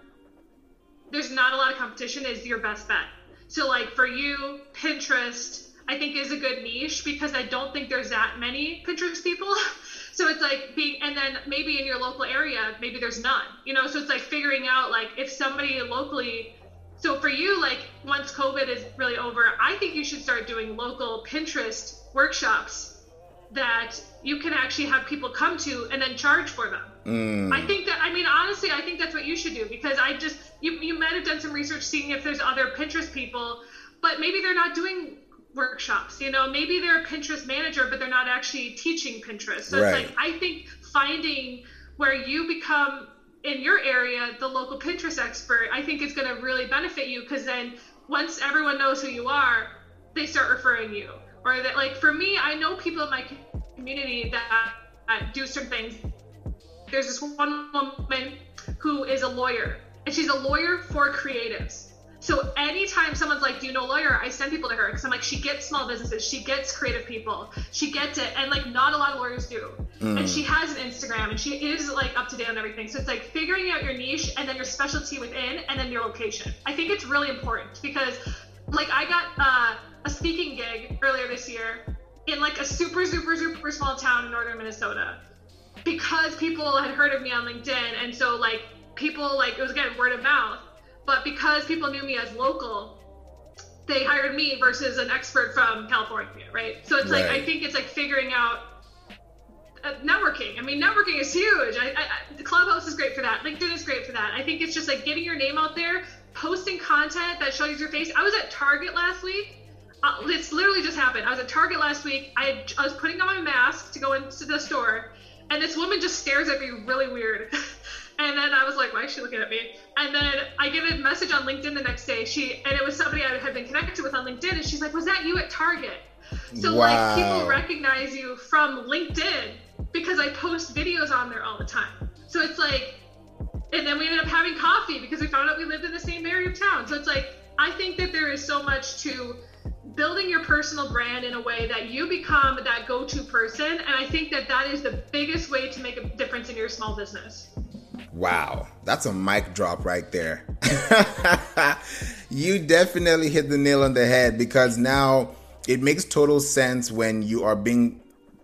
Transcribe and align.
there's 1.11 1.31
not 1.31 1.53
a 1.53 1.57
lot 1.57 1.73
of 1.73 1.79
competition 1.79 2.25
is 2.25 2.47
your 2.47 2.59
best 2.59 2.87
bet. 2.87 3.07
So 3.49 3.69
like 3.69 3.95
for 3.95 4.07
you, 4.07 4.61
Pinterest, 4.73 5.67
I 5.89 5.99
think 5.99 6.15
is 6.15 6.31
a 6.31 6.37
good 6.37 6.63
niche 6.63 7.05
because 7.05 7.35
I 7.35 7.43
don't 7.43 7.73
think 7.73 7.89
there's 7.89 8.11
that 8.11 8.35
many 8.39 8.83
Pinterest 8.87 9.23
people. 9.23 9.53
so 10.13 10.29
it's 10.29 10.41
like 10.41 10.75
being 10.77 11.03
and 11.03 11.17
then 11.17 11.39
maybe 11.47 11.79
in 11.79 11.85
your 11.85 11.99
local 11.99 12.25
area, 12.25 12.77
maybe 12.81 12.99
there's 12.99 13.21
none. 13.21 13.47
You 13.65 13.75
know, 13.75 13.87
so 13.89 13.99
it's 13.99 14.09
like 14.09 14.21
figuring 14.21 14.67
out 14.69 14.91
like 14.91 15.11
if 15.17 15.31
somebody 15.31 15.81
locally 15.83 16.53
so 16.97 17.17
for 17.17 17.29
you, 17.29 17.59
like 17.59 17.89
once 18.05 18.31
COVID 18.31 18.69
is 18.69 18.85
really 18.97 19.17
over, 19.17 19.53
I 19.59 19.77
think 19.77 19.95
you 19.95 20.05
should 20.05 20.21
start 20.21 20.47
doing 20.47 20.77
local 20.77 21.25
Pinterest 21.27 21.95
workshops 22.13 22.95
that 23.53 24.01
you 24.23 24.37
can 24.37 24.53
actually 24.53 24.87
have 24.87 25.07
people 25.07 25.31
come 25.31 25.57
to 25.59 25.89
and 25.91 26.01
then 26.01 26.17
charge 26.17 26.51
for 26.51 26.69
them. 26.69 26.83
Mm. 27.05 27.53
I 27.53 27.67
think 27.67 27.87
that 27.87 27.99
I 28.01 28.13
mean 28.13 28.27
honestly, 28.27 28.71
I 28.71 28.83
think 28.83 28.99
that's 28.99 29.15
what 29.15 29.25
you 29.25 29.37
should 29.37 29.55
do 29.55 29.67
because 29.69 29.99
I 29.99 30.17
just 30.17 30.37
you 30.61 30.73
you 30.81 30.99
might 30.99 31.15
have 31.15 31.25
done 31.25 31.41
some 31.41 31.53
research 31.53 31.85
seeing 31.85 32.11
if 32.11 32.23
there's 32.23 32.41
other 32.41 32.69
Pinterest 32.77 33.11
people, 33.11 33.63
but 34.01 34.21
maybe 34.21 34.41
they're 34.41 34.55
not 34.55 34.75
doing 34.75 35.17
workshops. 35.55 36.21
You 36.21 36.31
know, 36.31 36.49
maybe 36.49 36.79
they're 36.79 37.03
a 37.03 37.05
Pinterest 37.05 37.47
manager, 37.47 37.87
but 37.89 37.99
they're 37.99 38.09
not 38.09 38.29
actually 38.29 38.71
teaching 38.71 39.21
Pinterest. 39.21 39.63
So 39.63 39.81
right. 39.81 39.95
it's 39.95 40.11
like 40.11 40.17
I 40.19 40.39
think 40.39 40.67
finding 40.93 41.65
where 41.97 42.15
you 42.15 42.47
become 42.47 43.09
in 43.43 43.63
your 43.63 43.79
area 43.81 44.37
the 44.39 44.49
local 44.49 44.79
Pinterest 44.79 45.19
expert, 45.19 45.69
I 45.73 45.83
think 45.83 46.03
is 46.03 46.13
going 46.13 46.29
to 46.29 46.41
really 46.41 46.67
benefit 46.67 47.09
you 47.09 47.23
because 47.23 47.45
then 47.45 47.73
once 48.09 48.39
everyone 48.43 48.79
knows 48.79 49.01
who 49.01 49.09
you 49.09 49.29
are, 49.29 49.69
they 50.15 50.27
start 50.27 50.51
referring 50.51 50.93
you. 50.93 51.11
Or 51.45 51.63
that 51.63 51.77
like 51.77 51.97
for 51.97 52.13
me, 52.13 52.39
I 52.41 52.55
know 52.55 52.77
people 52.77 53.03
in 53.05 53.11
my 53.11 53.25
community 53.77 54.31
that, 54.31 54.73
that 55.09 55.35
do 55.35 55.47
certain 55.47 55.71
things 55.71 55.97
there's 56.91 57.07
this 57.07 57.23
one 57.23 57.71
woman 57.73 58.35
who 58.79 59.05
is 59.05 59.23
a 59.23 59.29
lawyer, 59.29 59.79
and 60.07 60.15
she's 60.15 60.29
a 60.29 60.37
lawyer 60.37 60.79
for 60.79 61.13
creatives. 61.13 61.87
So 62.23 62.53
anytime 62.59 63.15
someone's 63.15 63.41
like, 63.41 63.61
"Do 63.61 63.67
you 63.67 63.73
know 63.73 63.85
a 63.85 63.89
lawyer?" 63.89 64.21
I 64.23 64.29
send 64.29 64.51
people 64.51 64.69
to 64.69 64.77
her 64.77 64.89
because 64.89 65.05
I'm 65.05 65.11
like, 65.11 65.23
she 65.23 65.41
gets 65.41 65.67
small 65.67 65.89
businesses, 65.89 66.27
she 66.27 66.45
gets 66.45 66.77
creative 66.77 67.07
people, 67.07 67.51
she 67.71 67.91
gets 67.91 68.19
it, 68.19 68.29
and 68.37 68.51
like 68.51 68.67
not 68.67 68.93
a 68.93 68.97
lot 68.99 69.15
of 69.15 69.21
lawyers 69.21 69.49
do. 69.49 69.71
Mm. 70.01 70.19
And 70.19 70.29
she 70.29 70.43
has 70.43 70.77
an 70.77 70.83
Instagram, 70.83 71.31
and 71.31 71.41
she 71.41 71.71
is 71.73 71.91
like 71.91 72.19
up 72.19 72.29
to 72.29 72.37
date 72.37 72.51
on 72.51 72.59
everything. 72.59 72.89
So 72.89 72.99
it's 72.99 73.09
like 73.09 73.23
figuring 73.23 73.71
out 73.71 73.83
your 73.83 73.95
niche 73.95 74.35
and 74.37 74.47
then 74.47 74.57
your 74.57 74.67
specialty 74.67 75.19
within, 75.19 75.61
and 75.69 75.81
then 75.81 75.91
your 75.91 76.03
location. 76.03 76.53
I 76.67 76.75
think 76.75 76.91
it's 76.91 77.07
really 77.07 77.31
important 77.31 77.81
because, 77.81 78.15
like, 78.69 78.91
I 78.91 79.07
got 79.07 79.25
uh, 79.39 79.77
a 80.05 80.11
speaking 80.11 80.57
gig 80.57 80.99
earlier 81.03 81.29
this 81.29 81.49
year 81.49 81.85
in 82.27 82.41
like 82.41 82.59
a 82.59 82.65
super 82.65 83.05
super 83.05 83.37
super 83.37 83.71
small 83.71 83.97
town 83.97 84.27
in 84.27 84.31
northern 84.31 84.59
Minnesota 84.59 85.19
because 85.85 86.37
people 86.37 86.77
had 86.77 86.91
heard 86.91 87.13
of 87.13 87.23
me 87.23 87.33
on 87.33 87.45
LinkedIn, 87.45 88.03
and 88.03 88.15
so 88.15 88.37
like 88.37 88.63
people 88.95 89.37
like 89.37 89.59
it 89.59 89.63
was 89.63 89.71
again 89.71 89.97
word 89.99 90.13
of 90.13 90.23
mouth. 90.23 90.59
But 91.07 91.25
because 91.25 91.65
people 91.65 91.91
knew 91.91 92.03
me 92.03 92.17
as 92.17 92.33
local, 92.35 92.99
they 93.87 94.05
hired 94.05 94.35
me 94.35 94.59
versus 94.61 94.99
an 94.99 95.11
expert 95.11 95.55
from 95.55 95.89
California, 95.89 96.47
right? 96.53 96.87
So 96.87 96.99
it's 96.99 97.11
right. 97.11 97.27
like 97.27 97.31
I 97.31 97.45
think 97.45 97.63
it's 97.63 97.75
like 97.75 97.85
figuring 97.85 98.33
out 98.33 98.61
uh, 99.83 99.95
networking. 100.05 100.59
I 100.59 100.63
mean, 100.63 100.81
networking 100.81 101.19
is 101.19 101.33
huge. 101.33 101.77
I, 101.77 101.95
I, 101.97 102.35
the 102.37 102.43
Clubhouse 102.43 102.87
is 102.87 102.95
great 102.95 103.15
for 103.15 103.23
that. 103.23 103.43
LinkedIn 103.43 103.73
is 103.73 103.83
great 103.83 104.07
for 104.07 104.13
that. 104.13 104.33
I 104.35 104.43
think 104.43 104.61
it's 104.61 104.75
just 104.75 104.89
like 104.89 105.05
getting 105.05 105.25
your 105.25 105.37
name 105.37 105.59
out 105.59 105.75
there, 105.75 106.05
posting 106.35 106.79
content 106.79 107.41
that 107.41 107.55
shows 107.55 107.81
your 107.81 107.89
face. 107.89 108.13
I 108.15 108.23
was 108.23 108.35
at 108.35 108.51
Target 108.51 108.95
last 108.95 109.23
week. 109.23 109.60
Uh, 110.03 110.17
it's 110.25 110.53
literally 110.53 110.83
just 110.83 110.97
happened. 110.97 111.27
I 111.27 111.31
was 111.31 111.39
at 111.39 111.49
Target 111.49 111.79
last 111.79 112.05
week. 112.05 112.33
I, 112.37 112.45
had, 112.45 112.73
I 112.79 112.85
was 112.85 112.95
putting 112.95 113.21
on 113.21 113.27
my 113.27 113.41
mask 113.41 113.93
to 113.93 113.99
go 113.99 114.15
into 114.15 114.47
the 114.47 114.59
store, 114.59 115.13
and 115.51 115.63
this 115.63 115.77
woman 115.77 116.01
just 116.01 116.19
stares 116.19 116.49
at 116.49 116.61
me 116.61 116.71
really 116.87 117.09
weird. 117.09 117.53
and 118.19 118.37
then 118.37 118.55
I 118.55 118.65
was 118.65 118.77
like, 118.77 118.93
why 118.93 119.05
is 119.05 119.13
she 119.13 119.21
looking 119.21 119.41
at 119.41 119.51
me? 119.51 119.59
And 119.97 120.15
then 120.15 120.35
I 120.59 120.71
get 120.71 120.91
a 120.91 120.97
message 120.97 121.33
on 121.33 121.43
LinkedIn 121.43 121.75
the 121.75 121.83
next 121.83 122.07
day. 122.07 122.25
She 122.25 122.63
and 122.65 122.73
it 122.73 122.85
was 122.85 122.97
somebody 122.97 123.25
I 123.25 123.37
had 123.39 123.53
been 123.53 123.67
connected 123.67 124.03
with 124.03 124.15
on 124.15 124.25
LinkedIn, 124.27 124.53
and 124.53 124.65
she's 124.65 124.81
like, 124.81 124.95
was 124.95 125.05
that 125.05 125.25
you 125.25 125.39
at 125.39 125.51
Target? 125.51 125.99
So 126.55 126.75
wow. 126.75 126.79
like 126.79 127.17
people 127.17 127.49
recognize 127.49 128.15
you 128.15 128.37
from 128.37 128.87
LinkedIn 128.89 129.55
because 129.93 130.19
I 130.19 130.29
post 130.31 130.75
videos 130.75 131.11
on 131.11 131.29
there 131.29 131.43
all 131.43 131.59
the 131.59 131.65
time. 131.65 132.09
So 132.29 132.41
it's 132.41 132.59
like, 132.59 132.95
and 133.73 133.87
then 133.87 133.99
we 133.99 134.07
ended 134.07 134.21
up 134.21 134.27
having 134.27 134.57
coffee 134.57 135.01
because 135.01 135.21
we 135.21 135.27
found 135.27 135.51
out 135.51 135.59
we 135.59 135.65
lived 135.65 135.85
in 135.85 135.93
the 135.93 136.01
same 136.01 136.27
area 136.27 136.49
of 136.49 136.59
town. 136.59 136.87
So 136.87 136.95
it's 136.95 137.07
like 137.07 137.35
I 137.59 137.71
think 137.73 137.97
that 137.99 138.13
there 138.13 138.31
is 138.31 138.45
so 138.45 138.63
much 138.63 139.03
to 139.03 139.37
building 139.95 140.29
your 140.29 140.45
personal 140.45 140.91
brand 140.91 141.25
in 141.25 141.35
a 141.35 141.41
way 141.41 141.67
that 141.69 141.91
you 141.91 142.09
become 142.09 142.59
that 142.63 142.87
go-to 142.87 143.23
person. 143.23 143.73
And 143.73 143.95
i 143.95 144.07
think 144.07 144.31
that 144.31 144.49
that 144.49 144.69
is 144.69 144.83
the 144.83 145.03
biggest 145.13 145.51
way 145.51 145.71
to 145.71 145.81
make 145.81 145.97
a 145.97 146.05
difference 146.17 146.49
in 146.49 146.57
your 146.57 146.69
small 146.69 146.97
business. 146.97 147.51
Wow. 148.13 148.67
That's 148.85 149.07
a 149.07 149.13
mic 149.13 149.55
drop 149.55 149.85
right 149.85 150.11
there. 150.11 150.45
You 152.33 152.61
definitely 152.61 153.29
hit 153.29 153.49
the 153.49 153.59
nail 153.59 153.83
on 153.83 153.95
the 153.95 154.07
head 154.07 154.39
because 154.39 154.79
now 154.79 155.35
it 155.67 155.83
makes 155.83 156.05
total 156.05 156.39
sense 156.39 156.93
when 156.93 157.23
you 157.23 157.43
are 157.43 157.57
being 157.57 158.01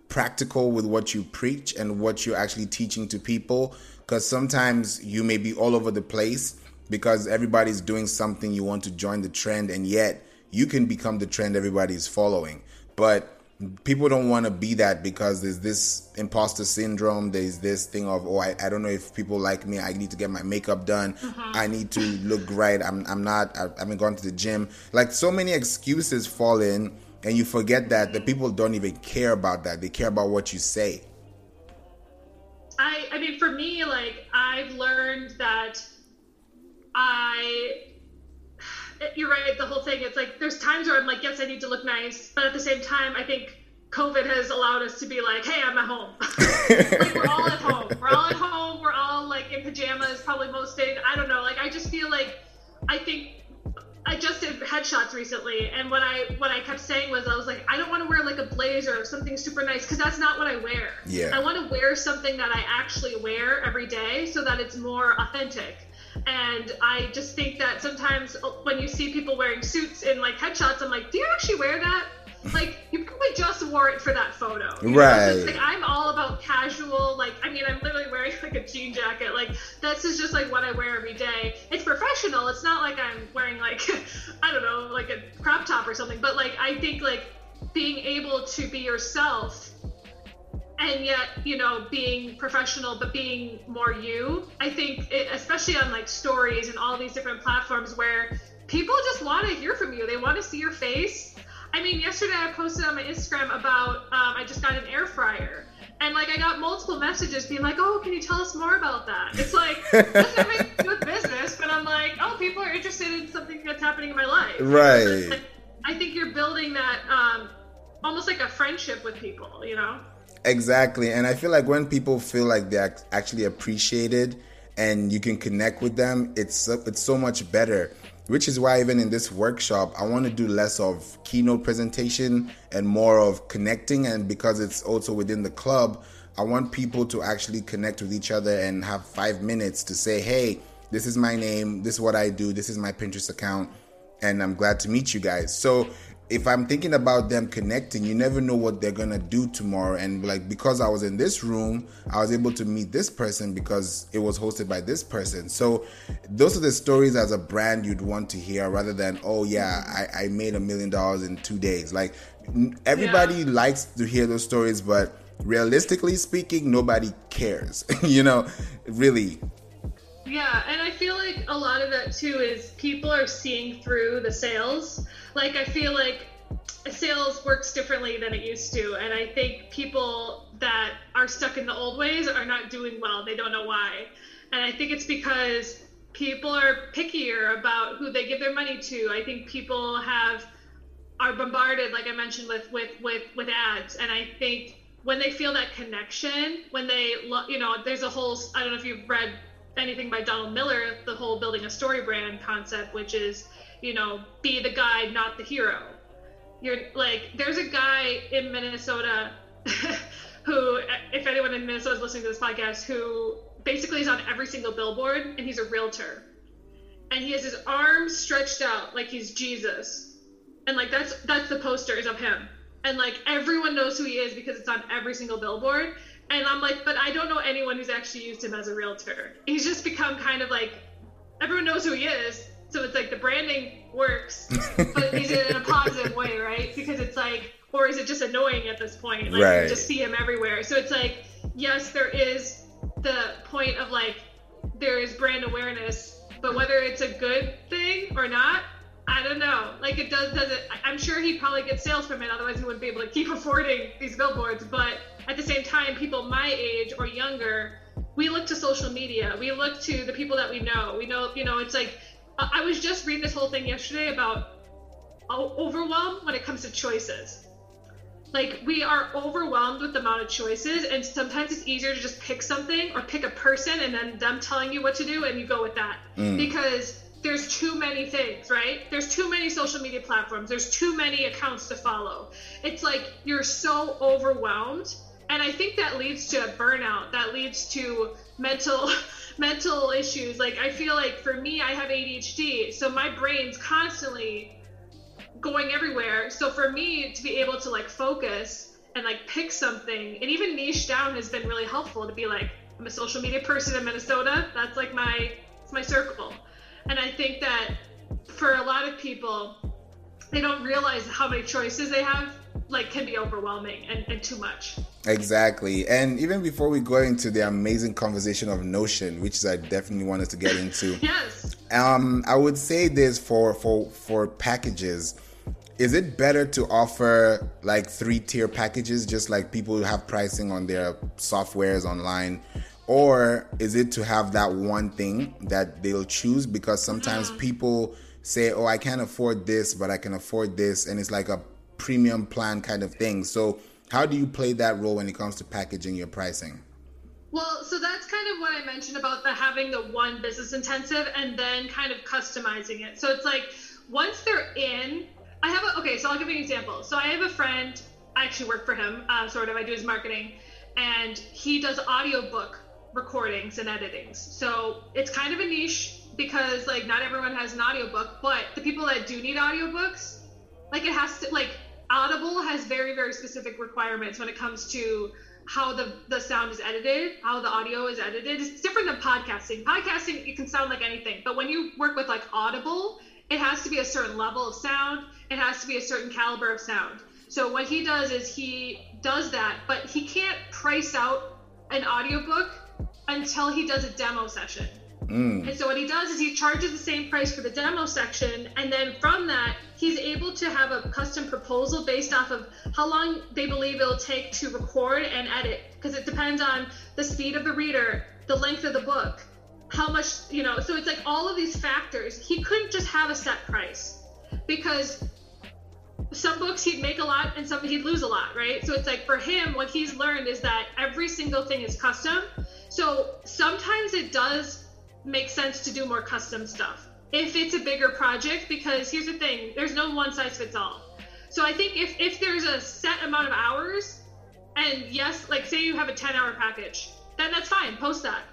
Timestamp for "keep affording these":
253.07-254.17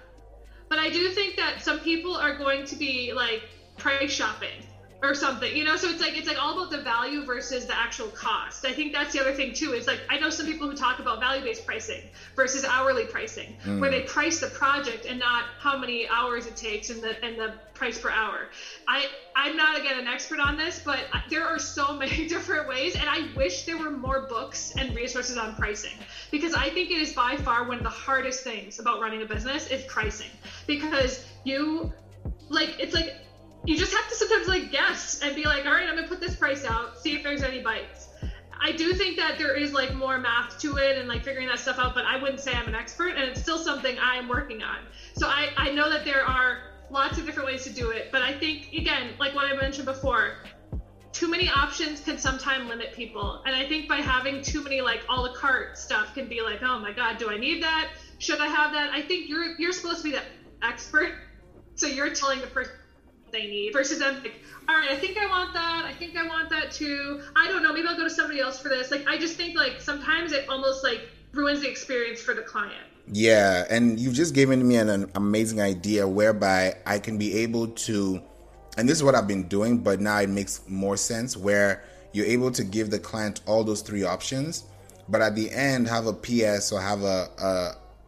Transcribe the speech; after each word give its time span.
But 0.67 0.79
i 0.79 0.89
do 0.89 1.09
think 1.09 1.37
that 1.37 1.61
some 1.61 1.79
people 1.79 2.15
are 2.15 2.37
going 2.37 2.65
to 2.65 2.75
be 2.75 3.13
like 3.13 3.43
price 3.77 4.11
shopping 4.11 4.63
or 5.09 5.15
something 5.15 5.55
you 5.55 5.63
know? 5.63 5.75
So 5.75 5.89
it's 5.89 6.01
like 6.01 6.17
it's 6.17 6.27
like 6.27 6.41
all 6.41 6.53
about 6.53 6.71
the 6.71 6.83
value 6.83 7.25
versus 7.25 7.65
the 7.65 7.77
actual 7.77 8.07
cost. 8.09 8.65
I 8.65 8.73
think 8.73 8.93
that's 8.93 9.13
the 9.13 9.19
other 9.19 9.33
thing 9.33 9.53
too 9.53 9.73
is 9.73 9.87
like 9.87 10.01
i 10.09 10.17
know 10.19 10.29
some 10.29 10.45
people 10.45 10.69
who 10.69 10.75
talk 10.75 10.99
about 10.99 11.19
value 11.19 11.43
based 11.43 11.65
pricing 11.65 12.01
versus 12.35 12.65
hourly 12.65 13.05
pricing 13.05 13.55
mm. 13.63 13.79
where 13.79 13.91
they 13.91 14.01
price 14.01 14.39
the 14.39 14.47
project 14.47 15.05
and 15.05 15.19
not 15.19 15.45
how 15.59 15.77
many 15.77 16.07
hours 16.07 16.45
it 16.45 16.55
takes 16.55 16.89
and 16.89 17.01
the 17.01 17.23
and 17.23 17.37
the 17.37 17.53
price 17.73 17.99
per 17.99 18.09
hour. 18.09 18.49
I 18.87 19.07
i'm 19.35 19.55
not 19.55 19.77
again 19.77 19.99
an 19.99 20.07
expert 20.07 20.39
on 20.39 20.57
this 20.57 20.81
but 20.83 21.05
there 21.29 21.45
are 21.45 21.59
so 21.59 21.93
many 22.03 22.27
different 22.27 22.67
ways 22.67 22.95
and 22.95 23.09
i 23.09 23.29
wish 23.35 23.65
there 23.65 23.77
were 23.77 23.91
more 23.91 24.27
books 24.27 24.73
and 24.77 24.95
resources 24.95 25.37
on 25.37 25.55
pricing 25.55 25.97
because 26.31 26.53
i 26.53 26.69
think 26.69 26.89
it 26.91 26.99
is 26.99 27.13
by 27.13 27.35
far 27.37 27.67
one 27.67 27.77
of 27.77 27.83
the 27.83 27.89
hardest 27.89 28.43
things 28.43 28.79
about 28.79 28.99
running 29.01 29.21
a 29.21 29.25
business 29.25 29.67
is 29.67 29.83
pricing. 29.85 30.29
Because 30.67 31.25
you 31.43 31.91
like 32.49 32.75
it's 32.79 32.93
like 32.93 33.15
you 33.65 33.77
just 33.77 33.93
have 33.93 34.07
to 34.07 34.15
sometimes 34.15 34.47
like 34.47 34.71
guess 34.71 35.21
and 35.21 35.35
be 35.35 35.45
like, 35.45 35.65
all 35.65 35.71
right, 35.71 35.87
I'm 35.87 35.95
gonna 35.95 36.07
put 36.07 36.19
this 36.19 36.35
price 36.35 36.65
out, 36.65 36.97
see 36.97 37.15
if 37.15 37.23
there's 37.23 37.43
any 37.43 37.61
bites. 37.61 38.09
I 38.59 38.71
do 38.71 38.93
think 38.93 39.17
that 39.17 39.37
there 39.37 39.55
is 39.55 39.73
like 39.73 39.93
more 39.93 40.17
math 40.17 40.59
to 40.59 40.77
it 40.77 40.97
and 40.97 41.07
like 41.07 41.23
figuring 41.23 41.47
that 41.47 41.59
stuff 41.59 41.77
out, 41.77 41.93
but 41.93 42.05
I 42.05 42.17
wouldn't 42.21 42.39
say 42.39 42.53
I'm 42.53 42.67
an 42.67 42.75
expert, 42.75 43.09
and 43.09 43.29
it's 43.29 43.41
still 43.41 43.57
something 43.57 43.97
I 43.99 44.15
am 44.15 44.27
working 44.27 44.63
on. 44.63 44.77
So 45.15 45.27
I, 45.27 45.49
I 45.57 45.71
know 45.71 45.89
that 45.89 46.05
there 46.05 46.23
are 46.23 46.59
lots 46.89 47.17
of 47.17 47.25
different 47.25 47.47
ways 47.47 47.63
to 47.65 47.69
do 47.71 47.89
it, 47.89 48.09
but 48.11 48.21
I 48.21 48.37
think 48.37 48.69
again, 48.73 49.13
like 49.19 49.35
what 49.35 49.51
I 49.51 49.55
mentioned 49.55 49.85
before, 49.85 50.37
too 51.11 51.27
many 51.27 51.49
options 51.49 52.01
can 52.01 52.17
sometimes 52.17 52.67
limit 52.67 52.93
people, 52.93 53.41
and 53.45 53.55
I 53.55 53.67
think 53.67 53.87
by 53.87 53.97
having 53.97 54.41
too 54.41 54.61
many 54.63 54.81
like 54.81 55.01
a 55.09 55.19
la 55.19 55.33
carte 55.33 55.77
stuff 55.77 56.13
can 56.13 56.27
be 56.27 56.41
like, 56.41 56.61
oh 56.61 56.79
my 56.79 56.91
god, 56.91 57.17
do 57.17 57.29
I 57.29 57.37
need 57.37 57.63
that? 57.63 57.89
Should 58.19 58.39
I 58.39 58.47
have 58.47 58.71
that? 58.73 58.91
I 58.93 59.01
think 59.01 59.27
you're 59.27 59.55
you're 59.57 59.73
supposed 59.73 59.97
to 59.97 60.03
be 60.03 60.11
the 60.11 60.23
expert, 60.61 61.13
so 61.75 61.87
you're 61.87 62.13
telling 62.13 62.41
the 62.41 62.47
person 62.47 62.73
they 63.35 63.47
need 63.47 63.73
versus 63.73 63.99
them 63.99 64.15
like 64.23 64.39
all 64.69 64.75
right 64.75 64.89
i 64.89 64.95
think 64.95 65.17
i 65.17 65.27
want 65.27 65.53
that 65.53 65.83
i 65.85 65.93
think 65.93 66.15
i 66.15 66.25
want 66.25 66.49
that 66.49 66.71
too. 66.71 67.21
I 67.35 67.47
don't 67.47 67.61
know 67.61 67.73
maybe 67.73 67.87
i'll 67.87 67.97
go 67.97 68.03
to 68.03 68.09
somebody 68.09 68.39
else 68.39 68.59
for 68.59 68.69
this. 68.69 68.91
Like 68.91 69.07
i 69.07 69.17
just 69.17 69.35
think 69.35 69.55
like 69.55 69.81
sometimes 69.81 70.31
it 70.31 70.47
almost 70.47 70.83
like 70.83 71.01
ruins 71.33 71.61
the 71.61 71.69
experience 71.69 72.21
for 72.21 72.33
the 72.33 72.41
client. 72.41 72.87
Yeah 73.11 73.65
and 73.69 73.99
you've 73.99 74.13
just 74.13 74.33
given 74.33 74.65
me 74.65 74.77
an, 74.77 74.89
an 74.89 75.11
amazing 75.15 75.61
idea 75.61 76.07
whereby 76.07 76.75
i 76.85 76.97
can 76.97 77.17
be 77.17 77.37
able 77.39 77.67
to 77.67 78.21
and 78.77 78.87
this 78.89 78.97
is 78.97 79.03
what 79.03 79.15
i've 79.15 79.27
been 79.27 79.47
doing 79.47 79.79
but 79.79 79.99
now 79.99 80.17
it 80.19 80.29
makes 80.29 80.61
more 80.67 80.97
sense 80.97 81.35
where 81.37 81.83
you're 82.13 82.25
able 82.25 82.51
to 82.51 82.63
give 82.63 82.89
the 82.89 82.99
client 82.99 83.41
all 83.45 83.63
those 83.63 83.81
three 83.81 84.03
options 84.03 84.63
but 85.09 85.21
at 85.21 85.35
the 85.35 85.51
end 85.51 85.87
have 85.87 86.07
a 86.07 86.13
ps 86.13 86.71
or 86.71 86.81
have 86.81 87.03
a, 87.03 87.27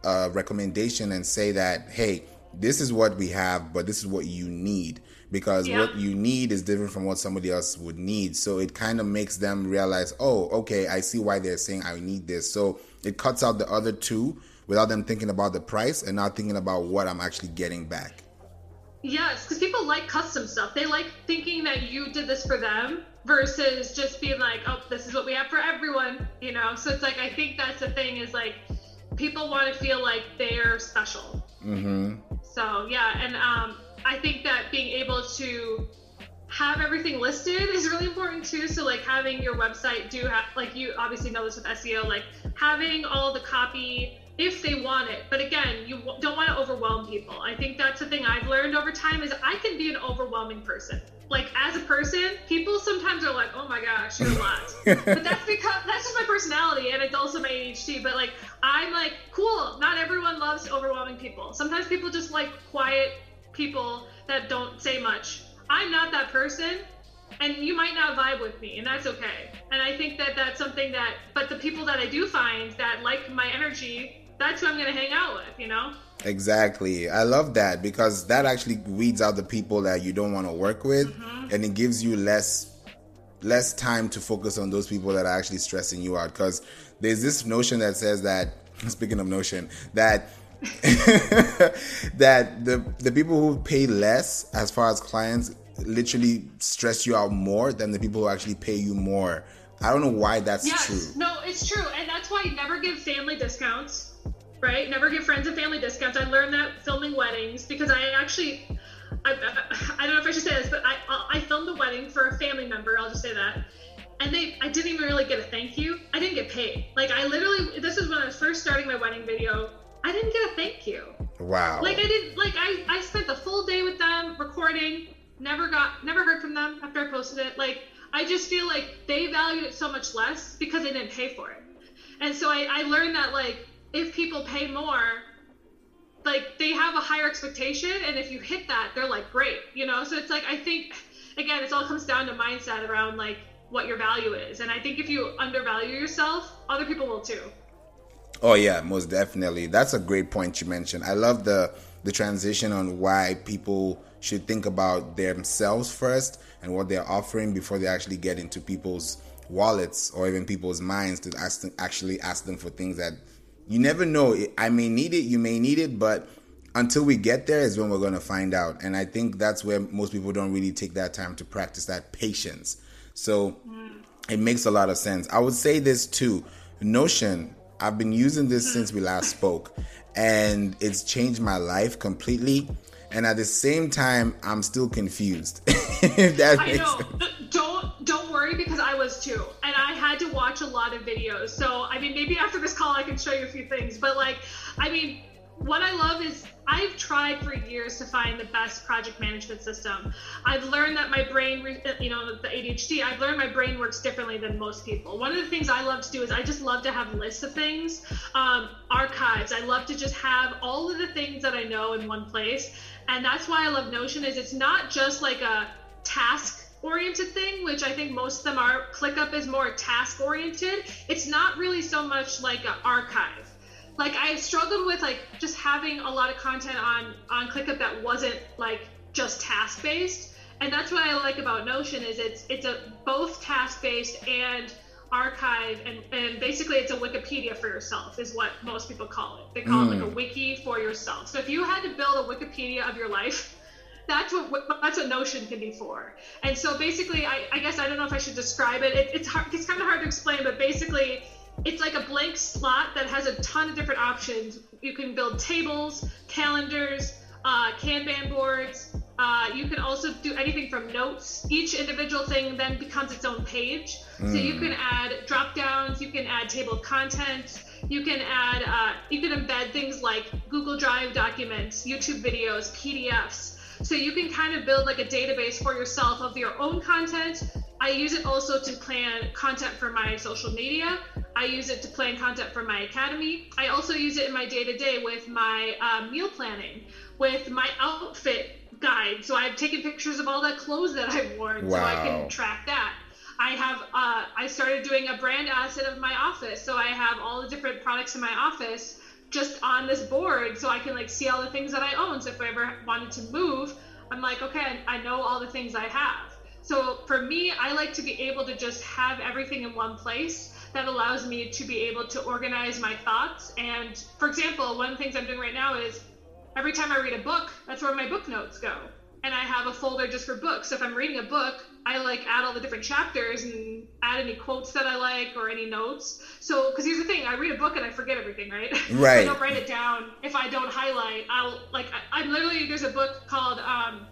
a, 0.04 0.08
a 0.08 0.30
recommendation 0.30 1.12
and 1.12 1.24
say 1.24 1.52
that 1.52 1.88
hey 1.90 2.24
this 2.54 2.80
is 2.80 2.92
what 2.92 3.16
we 3.16 3.28
have 3.28 3.72
but 3.72 3.86
this 3.86 3.98
is 3.98 4.06
what 4.06 4.26
you 4.26 4.48
need 4.48 5.00
because 5.30 5.68
yeah. 5.68 5.80
what 5.80 5.96
you 5.96 6.14
need 6.14 6.52
is 6.52 6.62
different 6.62 6.90
from 6.90 7.04
what 7.04 7.18
somebody 7.18 7.50
else 7.50 7.76
would 7.78 7.98
need. 7.98 8.36
So 8.36 8.58
it 8.58 8.74
kind 8.74 9.00
of 9.00 9.06
makes 9.06 9.36
them 9.36 9.68
realize, 9.68 10.14
oh, 10.20 10.48
okay, 10.50 10.88
I 10.88 11.00
see 11.00 11.18
why 11.18 11.38
they're 11.38 11.58
saying 11.58 11.82
I 11.84 12.00
need 12.00 12.26
this. 12.26 12.50
So 12.50 12.80
it 13.04 13.18
cuts 13.18 13.42
out 13.42 13.58
the 13.58 13.70
other 13.70 13.92
two 13.92 14.40
without 14.66 14.88
them 14.88 15.04
thinking 15.04 15.30
about 15.30 15.52
the 15.52 15.60
price 15.60 16.02
and 16.02 16.16
not 16.16 16.36
thinking 16.36 16.56
about 16.56 16.84
what 16.84 17.06
I'm 17.06 17.20
actually 17.20 17.48
getting 17.48 17.86
back. 17.86 18.22
Yes, 19.02 19.44
because 19.44 19.58
people 19.58 19.86
like 19.86 20.08
custom 20.08 20.46
stuff. 20.46 20.74
They 20.74 20.86
like 20.86 21.06
thinking 21.26 21.64
that 21.64 21.82
you 21.82 22.12
did 22.12 22.26
this 22.26 22.44
for 22.44 22.56
them 22.56 23.02
versus 23.24 23.94
just 23.94 24.20
being 24.20 24.40
like, 24.40 24.60
oh, 24.66 24.82
this 24.90 25.06
is 25.06 25.14
what 25.14 25.24
we 25.24 25.34
have 25.34 25.46
for 25.46 25.58
everyone, 25.58 26.26
you 26.40 26.52
know? 26.52 26.74
So 26.74 26.90
it's 26.90 27.02
like, 27.02 27.18
I 27.18 27.28
think 27.28 27.58
that's 27.58 27.80
the 27.80 27.90
thing 27.90 28.16
is 28.16 28.34
like, 28.34 28.54
people 29.16 29.50
want 29.50 29.72
to 29.72 29.78
feel 29.78 30.02
like 30.02 30.22
they're 30.38 30.78
special. 30.78 31.46
Mm-hmm. 31.64 32.16
So 32.42 32.86
yeah, 32.88 33.20
and 33.20 33.36
um, 33.36 33.76
I 34.04 34.18
think 34.18 34.44
that 34.44 34.70
being 34.70 34.88
able 34.88 35.22
to 35.36 35.88
have 36.48 36.80
everything 36.80 37.20
listed 37.20 37.68
is 37.70 37.88
really 37.88 38.06
important 38.06 38.44
too. 38.44 38.68
So 38.68 38.84
like 38.84 39.00
having 39.00 39.42
your 39.42 39.54
website 39.56 40.10
do 40.10 40.26
have 40.26 40.44
like 40.56 40.74
you 40.74 40.94
obviously 40.98 41.30
know 41.30 41.44
this 41.44 41.56
with 41.56 41.66
SEO, 41.66 42.06
like 42.06 42.24
having 42.54 43.04
all 43.04 43.32
the 43.32 43.40
copy 43.40 44.18
if 44.38 44.62
they 44.62 44.80
want 44.80 45.10
it. 45.10 45.24
But 45.30 45.40
again, 45.40 45.84
you 45.86 46.00
don't 46.20 46.36
want 46.36 46.48
to 46.48 46.56
overwhelm 46.56 47.06
people. 47.06 47.40
I 47.40 47.54
think 47.54 47.76
that's 47.76 48.00
the 48.00 48.06
thing 48.06 48.24
I've 48.24 48.46
learned 48.46 48.76
over 48.76 48.92
time 48.92 49.22
is 49.22 49.32
I 49.42 49.56
can 49.56 49.76
be 49.76 49.90
an 49.90 49.96
overwhelming 49.96 50.62
person. 50.62 51.00
Like 51.28 51.48
as 51.54 51.76
a 51.76 51.80
person, 51.80 52.30
people 52.46 52.78
sometimes 52.78 53.22
are 53.22 53.34
like, 53.34 53.50
"Oh 53.54 53.68
my 53.68 53.82
gosh, 53.82 54.18
you're 54.18 54.30
a 54.30 54.34
lot," 54.34 54.74
but 54.86 55.22
that's 55.22 55.44
because 55.46 55.82
that's 55.86 56.04
just 56.04 56.14
my 56.14 56.24
personality, 56.26 56.92
and 56.92 57.02
it's 57.02 57.14
also 57.14 57.38
my 57.40 57.50
ADHD. 57.50 58.02
But 58.02 58.14
like, 58.14 58.30
I'm 58.62 58.92
like, 58.92 59.12
cool. 59.30 59.76
Not 59.78 59.98
everyone 59.98 60.38
loves 60.38 60.70
overwhelming 60.70 61.16
people. 61.16 61.52
Sometimes 61.52 61.86
people 61.86 62.08
just 62.08 62.30
like 62.30 62.48
quiet 62.70 63.12
people 63.58 64.06
that 64.28 64.48
don't 64.48 64.80
say 64.80 65.02
much. 65.02 65.42
I'm 65.68 65.90
not 65.90 66.12
that 66.12 66.30
person, 66.30 66.78
and 67.40 67.56
you 67.56 67.76
might 67.76 67.92
not 67.92 68.16
vibe 68.16 68.40
with 68.40 68.58
me, 68.62 68.78
and 68.78 68.86
that's 68.86 69.06
okay. 69.06 69.50
And 69.70 69.82
I 69.82 69.98
think 69.98 70.16
that 70.18 70.34
that's 70.34 70.58
something 70.58 70.92
that, 70.92 71.14
but 71.34 71.50
the 71.50 71.56
people 71.56 71.84
that 71.84 71.98
I 71.98 72.06
do 72.06 72.26
find 72.26 72.72
that 72.78 73.02
like 73.02 73.30
my 73.30 73.50
energy, 73.54 74.24
that's 74.38 74.62
who 74.62 74.68
I'm 74.68 74.78
going 74.78 74.86
to 74.86 74.98
hang 74.98 75.12
out 75.12 75.34
with, 75.34 75.58
you 75.58 75.66
know? 75.66 75.92
Exactly. 76.24 77.10
I 77.10 77.24
love 77.24 77.54
that 77.54 77.82
because 77.82 78.26
that 78.28 78.46
actually 78.46 78.76
weeds 78.86 79.20
out 79.20 79.36
the 79.36 79.42
people 79.42 79.82
that 79.82 80.02
you 80.02 80.12
don't 80.12 80.32
want 80.32 80.46
to 80.46 80.52
work 80.52 80.84
with 80.84 81.08
mm-hmm. 81.08 81.52
and 81.52 81.64
it 81.64 81.74
gives 81.74 82.02
you 82.02 82.16
less 82.16 82.74
less 83.42 83.72
time 83.72 84.08
to 84.08 84.20
focus 84.20 84.58
on 84.58 84.68
those 84.68 84.88
people 84.88 85.12
that 85.12 85.24
are 85.24 85.38
actually 85.38 85.58
stressing 85.58 86.02
you 86.02 86.18
out 86.18 86.32
because 86.32 86.60
there's 86.98 87.22
this 87.22 87.46
notion 87.46 87.78
that 87.78 87.96
says 87.96 88.20
that 88.22 88.48
speaking 88.88 89.20
of 89.20 89.28
notion 89.28 89.68
that 89.94 90.30
that 92.18 92.64
the 92.64 92.84
the 92.98 93.12
people 93.12 93.38
who 93.38 93.58
pay 93.58 93.86
less 93.86 94.52
as 94.54 94.70
far 94.70 94.90
as 94.90 95.00
clients 95.00 95.54
literally 95.86 96.44
stress 96.58 97.06
you 97.06 97.14
out 97.14 97.32
more 97.32 97.72
than 97.72 97.90
the 97.90 97.98
people 97.98 98.22
who 98.22 98.28
actually 98.28 98.54
pay 98.54 98.74
you 98.74 98.94
more. 98.94 99.44
I 99.80 99.92
don't 99.92 100.00
know 100.00 100.08
why 100.08 100.40
that's 100.40 100.66
yes, 100.66 100.86
true. 100.86 101.00
No, 101.16 101.38
it's 101.44 101.66
true. 101.66 101.84
And 101.96 102.08
that's 102.08 102.30
why 102.30 102.42
you 102.44 102.56
never 102.56 102.80
give 102.80 102.98
family 102.98 103.36
discounts, 103.36 104.14
right? 104.60 104.90
Never 104.90 105.08
give 105.08 105.24
friends 105.24 105.46
and 105.46 105.56
family 105.56 105.78
discounts. 105.78 106.18
I 106.18 106.24
learned 106.24 106.52
that 106.54 106.82
filming 106.82 107.14
weddings 107.14 107.64
because 107.64 107.90
I 107.90 108.10
actually, 108.10 108.66
I, 109.24 109.34
I, 109.34 109.94
I 110.00 110.06
don't 110.06 110.16
know 110.16 110.20
if 110.20 110.26
I 110.26 110.32
should 110.32 110.42
say 110.42 110.54
this, 110.54 110.68
but 110.68 110.82
I, 110.84 110.96
I 111.32 111.40
filmed 111.40 111.68
a 111.68 111.74
wedding 111.74 112.08
for 112.08 112.28
a 112.28 112.38
family 112.38 112.66
member. 112.66 112.98
I'll 112.98 113.08
just 113.08 113.22
say 113.22 113.34
that. 113.34 113.64
And 114.20 114.34
they, 114.34 114.58
I 114.60 114.68
didn't 114.68 114.90
even 114.90 115.06
really 115.06 115.24
get 115.24 115.38
a 115.38 115.44
thank 115.44 115.78
you. 115.78 116.00
I 116.12 116.18
didn't 116.18 116.34
get 116.34 116.48
paid. 116.48 116.86
Like 116.96 117.12
I 117.12 117.24
literally, 117.26 117.78
this 117.78 117.98
is 117.98 118.08
when 118.08 118.18
I 118.18 118.26
was 118.26 118.36
first 118.36 118.62
starting 118.62 118.88
my 118.88 118.96
wedding 118.96 119.24
video. 119.24 119.70
I 120.04 120.12
didn't 120.12 120.32
get 120.32 120.50
a 120.50 120.54
thank 120.54 120.86
you. 120.86 121.04
Wow. 121.38 121.80
Like 121.82 121.98
I 121.98 122.06
didn't 122.06 122.36
like 122.36 122.54
I 122.56 122.84
I 122.88 123.00
spent 123.00 123.26
the 123.26 123.34
full 123.36 123.66
day 123.66 123.82
with 123.82 123.98
them 123.98 124.36
recording, 124.38 125.08
never 125.38 125.68
got 125.68 126.04
never 126.04 126.24
heard 126.24 126.40
from 126.40 126.54
them 126.54 126.80
after 126.82 127.00
I 127.00 127.10
posted 127.10 127.38
it. 127.38 127.58
Like 127.58 127.82
I 128.12 128.24
just 128.24 128.48
feel 128.48 128.66
like 128.66 128.84
they 129.06 129.26
valued 129.26 129.64
it 129.64 129.74
so 129.74 129.90
much 129.90 130.14
less 130.14 130.56
because 130.56 130.82
they 130.82 130.92
didn't 130.92 131.10
pay 131.10 131.34
for 131.34 131.50
it. 131.50 131.62
And 132.20 132.34
so 132.34 132.50
I, 132.50 132.66
I 132.70 132.82
learned 132.82 133.14
that 133.14 133.32
like 133.32 133.58
if 133.92 134.14
people 134.14 134.42
pay 134.42 134.70
more, 134.70 135.22
like 136.24 136.58
they 136.58 136.72
have 136.72 136.94
a 136.94 137.00
higher 137.00 137.28
expectation 137.28 137.90
and 138.06 138.16
if 138.16 138.30
you 138.30 138.40
hit 138.40 138.68
that, 138.68 138.92
they're 138.94 139.08
like 139.08 139.30
great, 139.30 139.58
you 139.74 139.86
know? 139.86 140.04
So 140.04 140.16
it's 140.16 140.30
like 140.30 140.44
I 140.44 140.56
think 140.56 140.94
again, 141.36 141.62
it 141.62 141.72
all 141.72 141.84
comes 141.84 142.04
down 142.04 142.26
to 142.26 142.32
mindset 142.32 142.88
around 142.88 143.16
like 143.16 143.38
what 143.70 143.86
your 143.86 143.96
value 143.96 144.32
is. 144.32 144.60
And 144.60 144.70
I 144.70 144.80
think 144.80 144.98
if 144.98 145.08
you 145.08 145.34
undervalue 145.38 145.94
yourself, 145.94 146.50
other 146.68 146.84
people 146.84 147.06
will 147.06 147.20
too. 147.20 147.42
Oh 148.42 148.54
yeah, 148.54 148.80
most 148.80 149.10
definitely. 149.10 149.66
That's 149.66 149.94
a 149.94 149.98
great 149.98 150.30
point 150.30 150.60
you 150.60 150.66
mentioned. 150.66 151.04
I 151.04 151.14
love 151.14 151.44
the 151.44 151.72
the 152.04 152.12
transition 152.12 152.72
on 152.72 152.98
why 153.00 153.36
people 153.44 154.02
should 154.20 154.46
think 154.46 154.66
about 154.66 155.16
themselves 155.16 155.92
first 155.92 156.40
and 156.62 156.74
what 156.74 156.88
they're 156.88 157.08
offering 157.08 157.52
before 157.52 157.78
they 157.78 157.86
actually 157.86 158.16
get 158.16 158.38
into 158.38 158.60
people's 158.60 159.18
wallets 159.48 160.10
or 160.12 160.28
even 160.28 160.44
people's 160.44 160.80
minds 160.80 161.20
to 161.20 161.36
ask 161.38 161.62
them, 161.62 161.72
actually 161.78 162.20
ask 162.20 162.44
them 162.44 162.56
for 162.56 162.70
things 162.70 162.96
that 162.96 163.12
you 163.66 163.78
never 163.78 164.06
know. 164.06 164.36
I 164.56 164.68
may 164.70 164.88
need 164.88 165.14
it, 165.14 165.22
you 165.22 165.38
may 165.38 165.58
need 165.58 165.78
it, 165.78 165.98
but 165.98 166.28
until 166.74 167.04
we 167.04 167.16
get 167.16 167.46
there 167.46 167.60
is 167.60 167.78
when 167.78 167.90
we're 167.90 167.98
going 167.98 168.12
to 168.14 168.20
find 168.20 168.54
out. 168.54 168.82
And 168.82 168.96
I 168.96 169.04
think 169.04 169.38
that's 169.38 169.64
where 169.64 169.80
most 169.80 170.12
people 170.12 170.32
don't 170.32 170.52
really 170.52 170.72
take 170.72 170.94
that 170.94 171.14
time 171.14 171.34
to 171.36 171.44
practice 171.44 171.86
that 171.86 172.12
patience. 172.12 172.80
So 173.14 173.56
mm. 173.68 174.02
it 174.28 174.38
makes 174.38 174.66
a 174.66 174.70
lot 174.70 174.90
of 174.90 174.96
sense. 174.96 175.28
I 175.30 175.38
would 175.40 175.54
say 175.54 175.78
this 175.78 176.06
too 176.06 176.44
Notion, 176.80 177.54
I've 177.80 177.98
been 177.98 178.12
using 178.12 178.48
this 178.48 178.72
since 178.72 178.92
we 178.92 179.00
last 179.00 179.30
spoke, 179.30 179.74
and 180.16 180.76
it's 180.80 181.02
changed 181.02 181.40
my 181.40 181.56
life 181.56 181.98
completely. 181.98 182.68
And 183.10 183.24
at 183.24 183.36
the 183.36 183.44
same 183.44 183.88
time, 183.88 184.34
I'm 184.42 184.62
still 184.62 184.88
confused. 184.88 185.62
if 185.66 186.36
that 186.36 186.58
I 186.58 186.72
know. 186.72 186.98
Sense. 186.98 187.34
Don't 187.50 188.04
don't 188.04 188.32
worry 188.32 188.54
because 188.54 188.78
I 188.78 188.94
was 188.94 189.22
too, 189.24 189.42
and 189.62 189.74
I 189.74 189.92
had 189.92 190.18
to 190.20 190.30
watch 190.32 190.60
a 190.60 190.66
lot 190.66 190.94
of 190.94 191.02
videos. 191.02 191.50
So 191.50 191.84
I 191.84 191.98
mean, 191.98 192.14
maybe 192.14 192.36
after 192.36 192.58
this 192.58 192.74
call, 192.76 192.94
I 192.94 193.02
can 193.02 193.16
show 193.16 193.32
you 193.32 193.44
a 193.44 193.48
few 193.48 193.66
things. 193.66 193.96
But 193.96 194.16
like, 194.16 194.36
I 194.76 194.90
mean, 194.90 195.22
what 195.60 195.82
I 195.82 195.92
love 195.92 196.22
is 196.22 196.44
I've 196.66 196.96
tried 196.96 197.42
for 197.42 197.54
years 197.54 197.98
to 197.98 198.04
find 198.04 198.38
the 198.38 198.44
best 198.44 198.84
project 198.84 199.18
management 199.20 199.62
system. 199.62 200.12
I've 200.44 200.64
learned 200.64 200.96
that 200.98 201.10
my 201.10 201.22
brain, 201.24 201.80
you 201.98 202.10
know, 202.10 202.36
the 202.36 202.48
ADHD, 202.48 203.02
I've 203.02 203.20
learned 203.20 203.38
my 203.38 203.46
brain 203.46 203.78
works 203.78 204.00
differently 204.00 204.36
than 204.38 204.58
most 204.58 204.84
people. 204.84 205.18
One 205.18 205.30
of 205.30 205.38
the 205.38 205.48
things 205.48 205.68
I 205.70 205.82
love 205.82 206.02
to 206.02 206.10
do 206.10 206.22
is 206.22 206.30
I 206.30 206.42
just 206.42 206.60
love 206.60 206.82
to 206.82 206.92
have 206.92 207.14
lists 207.14 207.42
of 207.42 207.54
things, 207.54 208.02
um, 208.34 208.68
archives. 208.90 209.52
I 209.52 209.60
love 209.60 209.86
to 209.86 209.96
just 209.96 210.14
have 210.14 210.56
all 210.62 210.90
of 210.90 210.98
the 210.98 211.08
things 211.08 211.42
that 211.42 211.54
I 211.54 211.64
know 211.64 211.94
in 211.94 212.06
one 212.06 212.26
place. 212.26 212.70
And 213.08 213.24
that's 213.24 213.48
why 213.48 213.64
I 213.64 213.68
love 213.68 213.90
Notion 213.90 214.24
is 214.24 214.36
it's 214.36 214.52
not 214.52 214.90
just 214.90 215.22
like 215.22 215.40
a 215.40 215.68
task 216.04 216.66
oriented 216.82 217.28
thing, 217.28 217.64
which 217.64 217.82
I 217.82 217.92
think 217.92 218.12
most 218.12 218.38
of 218.38 218.44
them 218.44 218.58
are. 218.58 218.86
ClickUp 218.92 219.32
is 219.32 219.46
more 219.46 219.72
task 219.72 220.20
oriented. 220.20 220.84
It's 221.08 221.26
not 221.26 221.56
really 221.56 221.82
so 221.82 222.06
much 222.06 222.42
like 222.42 222.64
an 222.66 222.74
archive 222.84 223.47
like 223.98 224.14
I 224.16 224.36
struggled 224.36 224.86
with 224.86 225.02
like 225.02 225.18
just 225.38 225.56
having 225.58 226.00
a 226.00 226.10
lot 226.10 226.30
of 226.30 226.36
content 226.36 226.78
on 226.78 227.14
on 227.28 227.48
ClickUp 227.48 227.78
that 227.80 228.02
wasn't 228.02 228.36
like 228.56 228.88
just 229.12 229.40
task 229.40 229.82
based, 229.82 230.34
and 230.60 230.72
that's 230.72 230.90
what 230.90 231.04
I 231.04 231.16
like 231.16 231.38
about 231.38 231.66
Notion 231.66 232.02
is 232.04 232.18
it's 232.18 232.46
it's 232.48 232.64
a 232.64 232.92
both 233.04 233.42
task 233.42 233.82
based 233.82 234.26
and 234.26 234.72
archive 235.10 235.80
and, 235.86 236.00
and 236.12 236.38
basically 236.38 236.76
it's 236.76 236.90
a 236.90 236.96
wikipedia 236.96 237.56
for 237.56 237.66
yourself 237.66 238.18
is 238.18 238.34
what 238.34 238.50
most 238.62 238.88
people 238.88 239.06
call 239.06 239.38
it 239.38 239.44
they 239.54 239.62
call 239.62 239.86
mm. 239.86 239.86
it 239.86 239.94
like 239.94 240.02
a 240.02 240.06
hmm. 240.06 240.14
wiki 240.14 240.56
for 240.56 240.78
yourself 240.78 241.26
so 241.26 241.38
if 241.38 241.48
you 241.48 241.64
had 241.64 241.80
to 241.82 241.96
build 241.96 242.16
a 242.16 242.28
wikipedia 242.28 242.86
of 242.86 242.94
your 242.94 243.08
life 243.08 243.56
that's 244.06 244.34
what 244.34 244.66
that's 244.82 244.98
what 244.98 245.08
notion 245.08 245.46
can 245.46 245.58
be 245.58 245.70
for 245.70 246.14
and 246.42 246.58
so 246.58 246.76
basically 246.76 247.24
i, 247.24 247.46
I 247.52 247.58
guess 247.58 247.78
i 247.78 247.88
don't 247.88 247.96
know 247.96 248.04
if 248.04 248.12
i 248.12 248.18
should 248.18 248.34
describe 248.34 248.82
it, 248.82 248.94
it 248.94 249.10
it's 249.14 249.28
hard 249.28 249.46
it's 249.52 249.64
kind 249.64 249.80
of 249.80 249.86
hard 249.86 250.00
to 250.00 250.06
explain 250.06 250.40
but 250.42 250.58
basically 250.58 251.22
it's 251.64 251.80
like 251.80 251.94
a 251.94 252.00
blank 252.08 252.36
slot 252.36 252.88
that 252.94 253.06
has 253.06 253.26
a 253.26 253.40
ton 253.42 253.70
of 253.70 253.76
different 253.76 254.00
options. 254.00 254.60
You 254.80 254.94
can 254.94 255.14
build 255.14 255.38
tables, 255.38 256.08
calendars, 256.28 257.12
uh, 257.44 257.72
Kanban 257.78 258.30
boards. 258.30 258.94
Uh, 259.18 259.50
you 259.54 259.66
can 259.66 259.80
also 259.80 260.12
do 260.22 260.34
anything 260.34 260.70
from 260.70 260.92
notes. 260.92 261.46
Each 261.50 261.74
individual 261.74 262.24
thing 262.24 262.56
then 262.56 262.78
becomes 262.78 263.12
its 263.12 263.24
own 263.24 263.44
page. 263.44 263.98
Mm. 264.18 264.30
So 264.30 264.36
you 264.36 264.54
hmm. 264.54 264.64
can 264.64 264.76
add 264.78 265.26
drop 265.26 265.54
downs, 265.54 266.00
you 266.00 266.10
can 266.10 266.26
add 266.26 266.48
table 266.48 266.74
of 266.74 266.82
contents, 266.82 267.64
you 267.88 268.04
can 268.04 268.20
add, 268.20 268.62
uh, 268.64 268.92
you 269.10 269.20
can 269.20 269.32
embed 269.32 269.72
things 269.72 270.02
like 270.02 270.30
Google 270.48 270.76
Drive 270.76 271.14
documents, 271.14 271.84
YouTube 271.84 272.22
videos, 272.22 272.72
PDFs. 272.76 273.56
So 273.84 273.94
you 273.94 274.12
can 274.12 274.30
kind 274.30 274.54
of 274.54 274.64
build 274.64 274.86
like 274.86 274.98
a 274.98 275.04
database 275.04 275.62
for 275.62 275.72
yourself 275.74 276.20
of 276.20 276.36
your 276.36 276.60
own 276.60 276.80
content. 276.80 277.44
I 277.80 277.90
use 277.90 278.12
it 278.12 278.24
also 278.24 278.58
to 278.58 278.72
plan 278.74 279.28
content 279.34 279.78
for 279.78 279.90
my 279.90 280.16
social 280.16 280.50
media. 280.50 280.98
I 281.36 281.44
use 281.44 281.68
it 281.68 281.82
to 281.82 281.88
plan 281.88 282.16
content 282.16 282.52
for 282.52 282.62
my 282.62 282.80
academy. 282.80 283.48
I 283.56 283.68
also 283.68 283.94
use 283.94 284.16
it 284.16 284.26
in 284.26 284.32
my 284.32 284.46
day 284.46 284.64
to 284.64 284.76
day 284.76 284.98
with 284.98 285.28
my 285.28 285.76
uh, 285.80 286.00
meal 286.00 286.28
planning, 286.28 286.82
with 287.18 287.48
my 287.48 287.70
outfit 287.78 288.46
guide. 288.80 289.24
So 289.24 289.34
I've 289.34 289.54
taken 289.54 289.80
pictures 289.80 290.18
of 290.18 290.26
all 290.26 290.40
the 290.40 290.52
clothes 290.52 290.94
that 290.94 291.08
I've 291.08 291.30
worn, 291.30 291.66
wow. 291.66 291.78
so 291.78 291.84
I 291.84 291.94
can 291.94 292.28
track 292.28 292.66
that. 292.66 292.94
I 293.38 293.50
have 293.50 293.82
uh, 293.94 294.24
I 294.36 294.46
started 294.46 294.82
doing 294.82 295.08
a 295.08 295.14
brand 295.14 295.48
asset 295.48 295.84
of 295.84 295.98
my 295.98 296.14
office, 296.16 296.64
so 296.64 296.76
I 296.76 296.86
have 296.86 297.18
all 297.20 297.40
the 297.40 297.46
different 297.46 297.80
products 297.80 298.14
in 298.14 298.20
my 298.20 298.34
office 298.34 298.96
just 299.30 299.58
on 299.62 299.86
this 299.86 300.02
board, 300.02 300.58
so 300.58 300.68
I 300.68 300.78
can 300.80 300.94
like 300.94 301.08
see 301.08 301.28
all 301.28 301.40
the 301.40 301.48
things 301.48 301.70
that 301.72 301.82
I 301.82 301.94
own. 301.94 302.20
So 302.20 302.30
if 302.30 302.40
I 302.40 302.48
ever 302.48 302.72
wanted 302.84 303.12
to 303.12 303.22
move, 303.22 303.72
I'm 304.10 304.20
like, 304.20 304.42
okay, 304.42 304.80
I 304.88 304.96
know 304.98 305.20
all 305.20 305.38
the 305.38 305.46
things 305.46 305.74
I 305.74 305.86
have. 305.86 306.27
So 306.68 306.98
for 307.06 307.22
me, 307.22 307.50
I 307.58 307.72
like 307.72 307.94
to 307.94 308.02
be 308.02 308.20
able 308.20 308.44
to 308.44 308.54
just 308.54 308.82
have 308.82 309.20
everything 309.20 309.62
in 309.62 309.74
one 309.74 309.96
place 309.96 310.52
that 310.74 310.86
allows 310.86 311.26
me 311.26 311.48
to 311.48 311.64
be 311.64 311.78
able 311.84 312.06
to 312.08 312.20
organize 312.20 312.78
my 312.78 312.94
thoughts. 312.94 313.54
And 313.56 313.96
for 314.18 314.28
example, 314.28 314.76
one 314.76 314.92
of 314.92 314.98
the 314.98 315.02
things 315.02 315.16
I'm 315.16 315.24
doing 315.24 315.38
right 315.38 315.54
now 315.54 315.76
is 315.76 315.98
every 316.58 316.72
time 316.72 316.92
I 316.92 316.98
read 316.98 317.14
a 317.14 317.22
book, 317.22 317.50
that's 317.66 317.80
where 317.80 317.94
my 317.94 318.06
book 318.06 318.28
notes 318.28 318.58
go. 318.58 318.76
And 319.24 319.32
I 319.32 319.44
have 319.44 319.66
a 319.66 319.72
folder 319.72 320.08
just 320.08 320.26
for 320.26 320.34
books. 320.34 320.68
So 320.68 320.74
if 320.74 320.82
I'm 320.82 320.94
reading 320.94 321.18
a 321.18 321.22
book, 321.22 321.64
I 321.86 321.96
like 321.96 322.26
add 322.28 322.44
all 322.44 322.52
the 322.52 322.60
different 322.60 322.84
chapters 322.84 323.44
and 323.44 323.86
add 324.02 324.20
any 324.20 324.34
quotes 324.34 324.72
that 324.72 324.84
I 324.84 324.96
like 324.96 325.36
or 325.36 325.48
any 325.48 325.64
notes. 325.64 326.20
So, 326.38 326.68
because 326.68 326.84
here's 326.84 326.98
the 326.98 327.04
thing, 327.04 327.24
I 327.24 327.36
read 327.36 327.50
a 327.50 327.58
book 327.58 327.76
and 327.76 327.84
I 327.84 327.88
forget 327.88 328.18
everything, 328.18 328.50
right? 328.50 328.70
Right. 328.90 329.20
I 329.20 329.24
don't 329.24 329.40
write 329.40 329.56
it 329.56 329.66
down. 329.66 330.12
If 330.22 330.36
I 330.36 330.48
don't 330.50 330.70
highlight, 330.70 331.24
I'll 331.30 331.62
like 331.72 331.86
I, 332.12 332.20
am 332.20 332.28
literally 332.30 332.66
there's 332.68 332.82
a 332.82 332.90
book 332.90 333.10
called 333.26 333.58
um, 333.60 334.06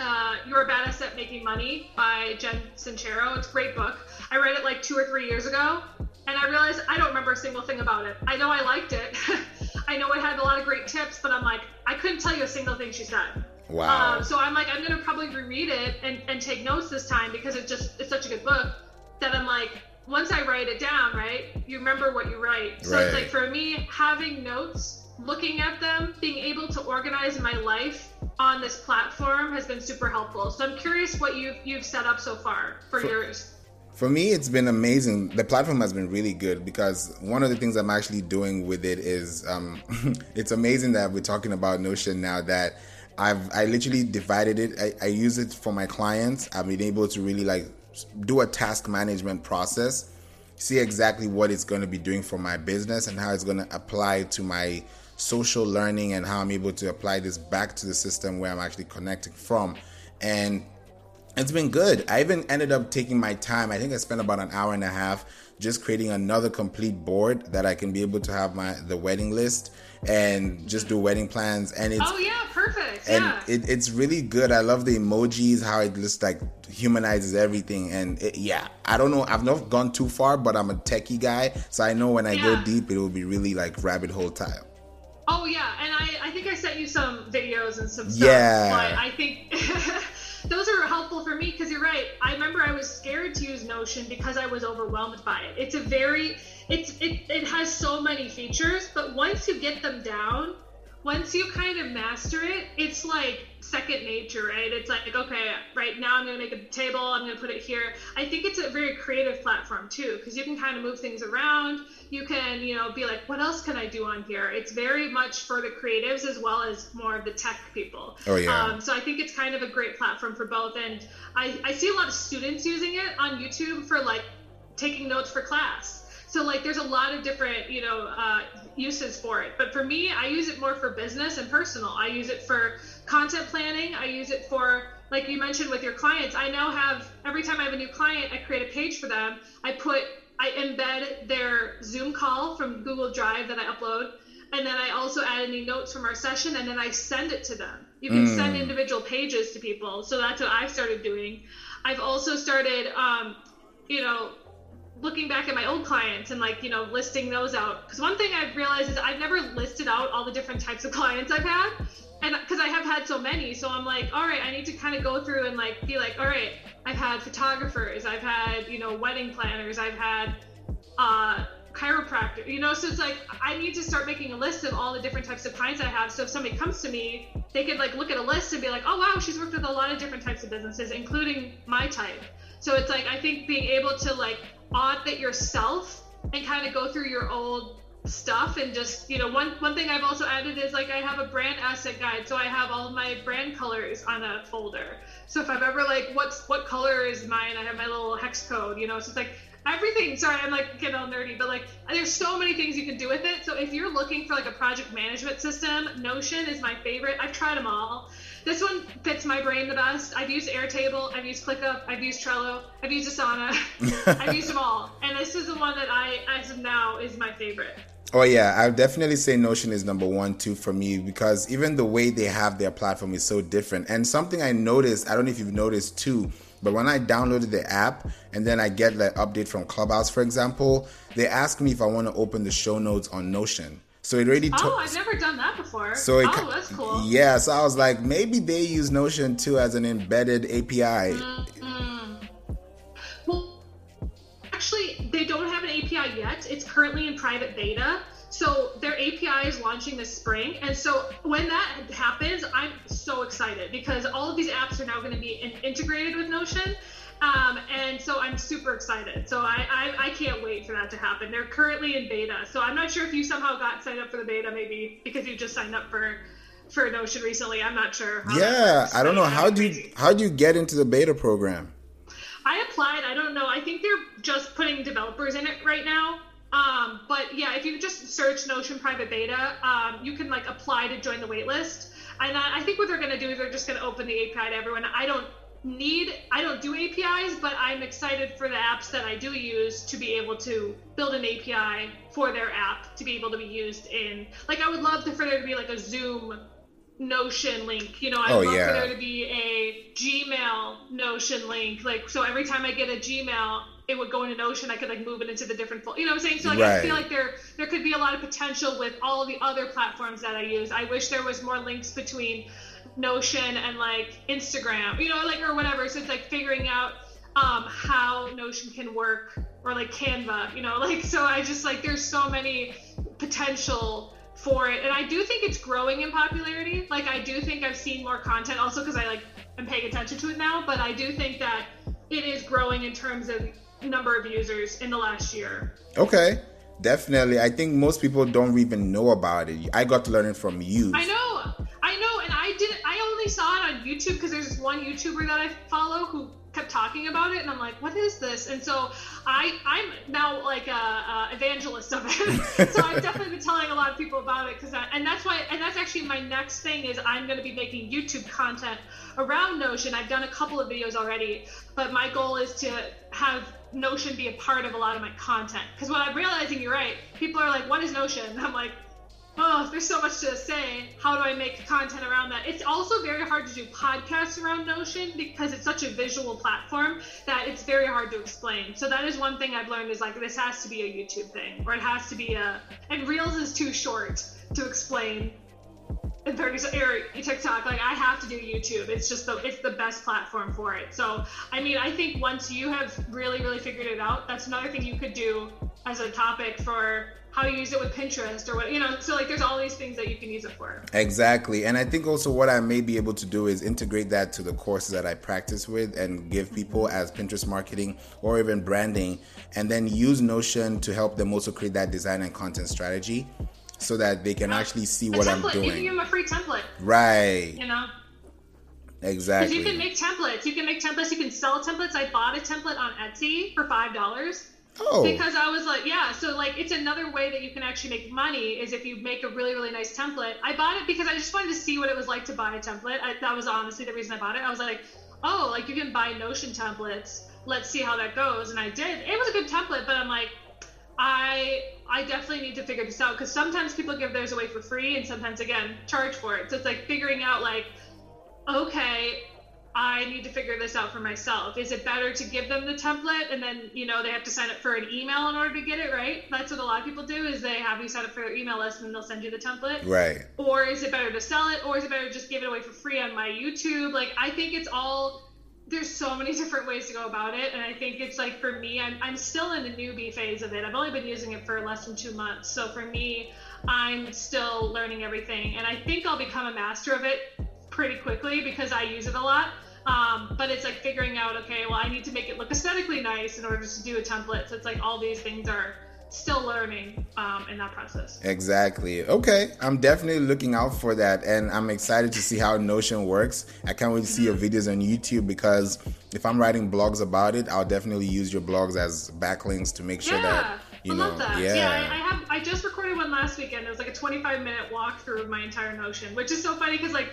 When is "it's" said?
3.36-3.48, 18.00-18.08, 23.06-23.14, 34.30-34.48, 40.34-40.50, 51.52-51.64, 53.32-53.44, 61.36-61.52, 71.92-72.02, 73.68-73.88, 95.56-95.74, 96.68-96.90, 102.76-103.04, 104.72-104.88, 108.44-108.58, 114.50-114.72, 119.18-119.34, 172.86-172.98, 182.76-182.88, 199.08-199.16, 246.50-246.64, 315.98-316.08, 325.44-325.58, 372.46-372.62, 375.52-375.64, 377.48-377.62, 388.88-389.08, 389.38-389.58, 426.56-426.72, 446.56-446.64, 464.54-464.68, 468.00-468.18, 480.50-480.64, 484.54-484.64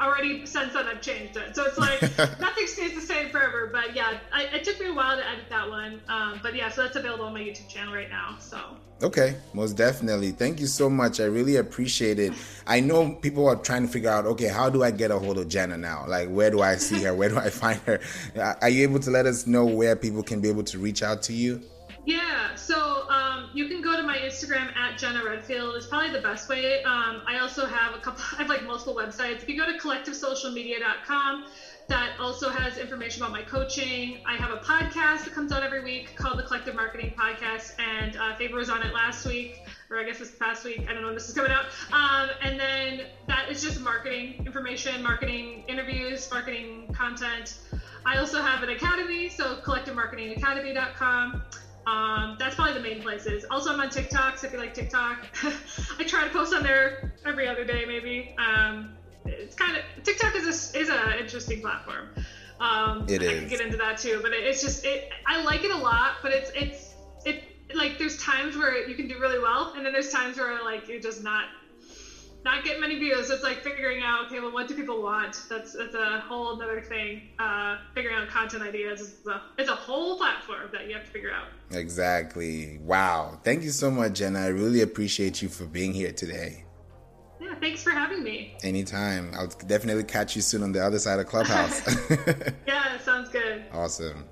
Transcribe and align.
already 0.00 0.46
since 0.46 0.72
then 0.72 0.86
I've 0.86 1.00
changed 1.00 1.36
it. 1.36 1.54
So 1.54 1.64
it's 1.64 1.78
like 1.78 2.00
nothing 2.40 2.66
stays 2.66 2.94
the 2.94 3.00
same 3.00 3.30
forever. 3.30 3.68
But 3.72 3.94
yeah, 3.94 4.18
I, 4.32 4.44
it 4.44 4.64
took 4.64 4.80
me 4.80 4.86
a 4.86 4.94
while 4.94 5.16
to 5.16 5.28
edit 5.28 5.44
that 5.50 5.68
one. 5.68 6.00
Um, 6.08 6.40
but 6.42 6.54
yeah, 6.54 6.70
so 6.70 6.82
that's 6.82 6.96
available 6.96 7.26
on 7.26 7.34
my 7.34 7.40
YouTube 7.40 7.68
channel 7.68 7.94
right 7.94 8.10
now. 8.10 8.36
So. 8.38 8.58
Okay, 9.02 9.36
most 9.54 9.78
definitely. 9.78 10.32
Thank 10.32 10.60
you 10.60 10.66
so 10.66 10.90
much. 10.90 11.20
I 11.20 11.24
really 11.24 11.56
appreciate 11.56 12.18
it. 12.18 12.34
I 12.66 12.80
know 12.80 13.14
people 13.14 13.48
are 13.48 13.56
trying 13.56 13.86
to 13.86 13.88
figure 13.88 14.10
out, 14.10 14.26
okay, 14.26 14.48
how 14.48 14.68
do 14.68 14.82
I 14.82 14.90
get 14.90 15.10
a 15.10 15.18
hold 15.18 15.38
of 15.38 15.48
Jenna 15.48 15.78
now? 15.78 16.04
Like, 16.06 16.28
where 16.28 16.50
do 16.50 16.60
I 16.60 16.76
see 16.76 17.02
her? 17.04 17.14
Where 17.14 17.30
do 17.30 17.38
I 17.38 17.48
find 17.62 17.80
her? 17.82 18.00
Are 18.60 18.68
you 18.68 18.82
able 18.82 19.00
to 19.00 19.10
let 19.10 19.24
us 19.24 19.46
know 19.46 19.64
where 19.64 19.96
people 19.96 20.22
can 20.22 20.42
be 20.42 20.50
able 20.50 20.64
to 20.64 20.78
reach 20.78 21.02
out 21.02 21.22
to 21.22 21.32
you? 21.32 21.62
Yeah, 22.04 22.54
so 22.56 23.08
um, 23.08 23.50
you 23.54 23.68
can 23.68 23.80
go 23.80 23.89
Instagram 24.40 24.74
at 24.74 24.96
Jenna 24.96 25.22
Redfield. 25.22 25.76
is 25.76 25.86
probably 25.86 26.10
the 26.10 26.22
best 26.22 26.48
way. 26.48 26.82
Um, 26.82 27.22
I 27.26 27.38
also 27.40 27.66
have 27.66 27.94
a 27.94 27.98
couple. 27.98 28.22
I 28.32 28.36
have 28.38 28.48
like 28.48 28.64
multiple 28.64 28.94
websites. 28.94 29.42
If 29.42 29.48
you 29.48 29.56
go 29.56 29.66
to 29.66 29.76
collectivesocialmedia.com, 29.78 31.44
that 31.88 32.12
also 32.18 32.48
has 32.48 32.78
information 32.78 33.22
about 33.22 33.32
my 33.32 33.42
coaching. 33.42 34.22
I 34.24 34.36
have 34.36 34.50
a 34.50 34.56
podcast 34.56 35.24
that 35.24 35.32
comes 35.34 35.52
out 35.52 35.62
every 35.62 35.82
week 35.82 36.16
called 36.16 36.38
the 36.38 36.42
Collective 36.42 36.74
Marketing 36.74 37.12
Podcast, 37.18 37.72
and 37.78 38.16
uh, 38.16 38.34
Faber 38.36 38.56
was 38.56 38.70
on 38.70 38.82
it 38.82 38.94
last 38.94 39.26
week, 39.26 39.60
or 39.90 39.98
I 39.98 40.04
guess 40.04 40.20
it's 40.20 40.30
this 40.30 40.38
past 40.38 40.64
week. 40.64 40.86
I 40.88 40.92
don't 40.92 41.02
know 41.02 41.08
when 41.08 41.14
this 41.14 41.28
is 41.28 41.34
coming 41.34 41.50
out. 41.50 41.66
Um, 41.92 42.30
and 42.40 42.58
then 42.58 43.02
that 43.26 43.50
is 43.50 43.60
just 43.60 43.80
marketing 43.80 44.36
information, 44.46 45.02
marketing 45.02 45.64
interviews, 45.68 46.30
marketing 46.30 46.88
content. 46.94 47.56
I 48.06 48.16
also 48.18 48.40
have 48.40 48.62
an 48.62 48.70
academy, 48.70 49.28
so 49.28 49.56
collectivemarketingacademy.com. 49.56 51.42
Um, 51.90 52.36
that's 52.38 52.54
probably 52.54 52.74
the 52.74 52.80
main 52.80 53.02
places. 53.02 53.44
Also, 53.50 53.72
I'm 53.72 53.80
on 53.80 53.90
TikTok, 53.90 54.38
so 54.38 54.46
if 54.46 54.52
you 54.52 54.60
like 54.60 54.74
TikTok, 54.74 55.26
I 55.98 56.04
try 56.04 56.22
to 56.24 56.30
post 56.30 56.54
on 56.54 56.62
there 56.62 57.12
every 57.26 57.48
other 57.48 57.64
day, 57.64 57.84
maybe. 57.84 58.36
Um, 58.38 58.90
it's 59.24 59.56
kind 59.56 59.76
of 59.76 59.82
TikTok 60.04 60.36
is 60.36 60.44
a, 60.46 60.78
is 60.78 60.88
an 60.88 61.18
interesting 61.18 61.60
platform. 61.60 62.10
Um, 62.60 63.06
it 63.08 63.22
is. 63.22 63.30
I 63.30 63.38
can 63.40 63.48
get 63.48 63.60
into 63.60 63.76
that 63.78 63.98
too, 63.98 64.20
but 64.22 64.32
it's 64.32 64.62
just 64.62 64.84
it. 64.84 65.10
I 65.26 65.42
like 65.42 65.64
it 65.64 65.72
a 65.72 65.76
lot, 65.76 66.16
but 66.22 66.32
it's 66.32 66.52
it's 66.54 66.94
it 67.24 67.42
like 67.74 67.98
there's 67.98 68.18
times 68.18 68.56
where 68.56 68.86
you 68.88 68.94
can 68.94 69.08
do 69.08 69.18
really 69.18 69.40
well, 69.40 69.72
and 69.76 69.84
then 69.84 69.92
there's 69.92 70.10
times 70.10 70.38
where 70.38 70.62
like 70.62 70.86
you're 70.86 71.00
just 71.00 71.24
not 71.24 71.46
not 72.44 72.64
getting 72.64 72.80
many 72.80 72.98
views. 72.98 73.30
It's 73.30 73.42
like 73.42 73.62
figuring 73.62 74.02
out, 74.02 74.26
okay, 74.26 74.40
well, 74.40 74.52
what 74.52 74.68
do 74.68 74.74
people 74.74 75.02
want? 75.02 75.42
That's 75.48 75.72
that's 75.72 75.94
a 75.94 76.20
whole 76.20 76.48
other 76.48 76.80
thing. 76.80 77.22
Uh, 77.38 77.78
figuring 77.94 78.16
out 78.16 78.28
content 78.28 78.62
ideas 78.62 79.00
is 79.00 79.26
a, 79.26 79.42
it's 79.58 79.68
a 79.68 79.74
whole 79.74 80.16
platform 80.16 80.68
that 80.72 80.88
you 80.88 80.94
have 80.94 81.04
to 81.04 81.10
figure 81.10 81.32
out. 81.32 81.48
Exactly. 81.76 82.78
Wow. 82.82 83.38
Thank 83.44 83.62
you 83.62 83.70
so 83.70 83.90
much, 83.90 84.14
Jenna. 84.14 84.40
I 84.40 84.48
really 84.48 84.80
appreciate 84.82 85.42
you 85.42 85.48
for 85.48 85.66
being 85.66 85.92
here 85.92 86.12
today. 86.12 86.64
Yeah, 87.40 87.54
thanks 87.60 87.82
for 87.82 87.90
having 87.90 88.22
me. 88.22 88.56
Anytime. 88.62 89.32
I'll 89.34 89.46
definitely 89.46 90.04
catch 90.04 90.36
you 90.36 90.42
soon 90.42 90.62
on 90.62 90.72
the 90.72 90.84
other 90.84 90.98
side 90.98 91.18
of 91.20 91.26
Clubhouse. 91.26 91.80
yeah, 92.66 92.98
sounds 92.98 93.28
good. 93.30 93.64
Awesome. 93.72 94.24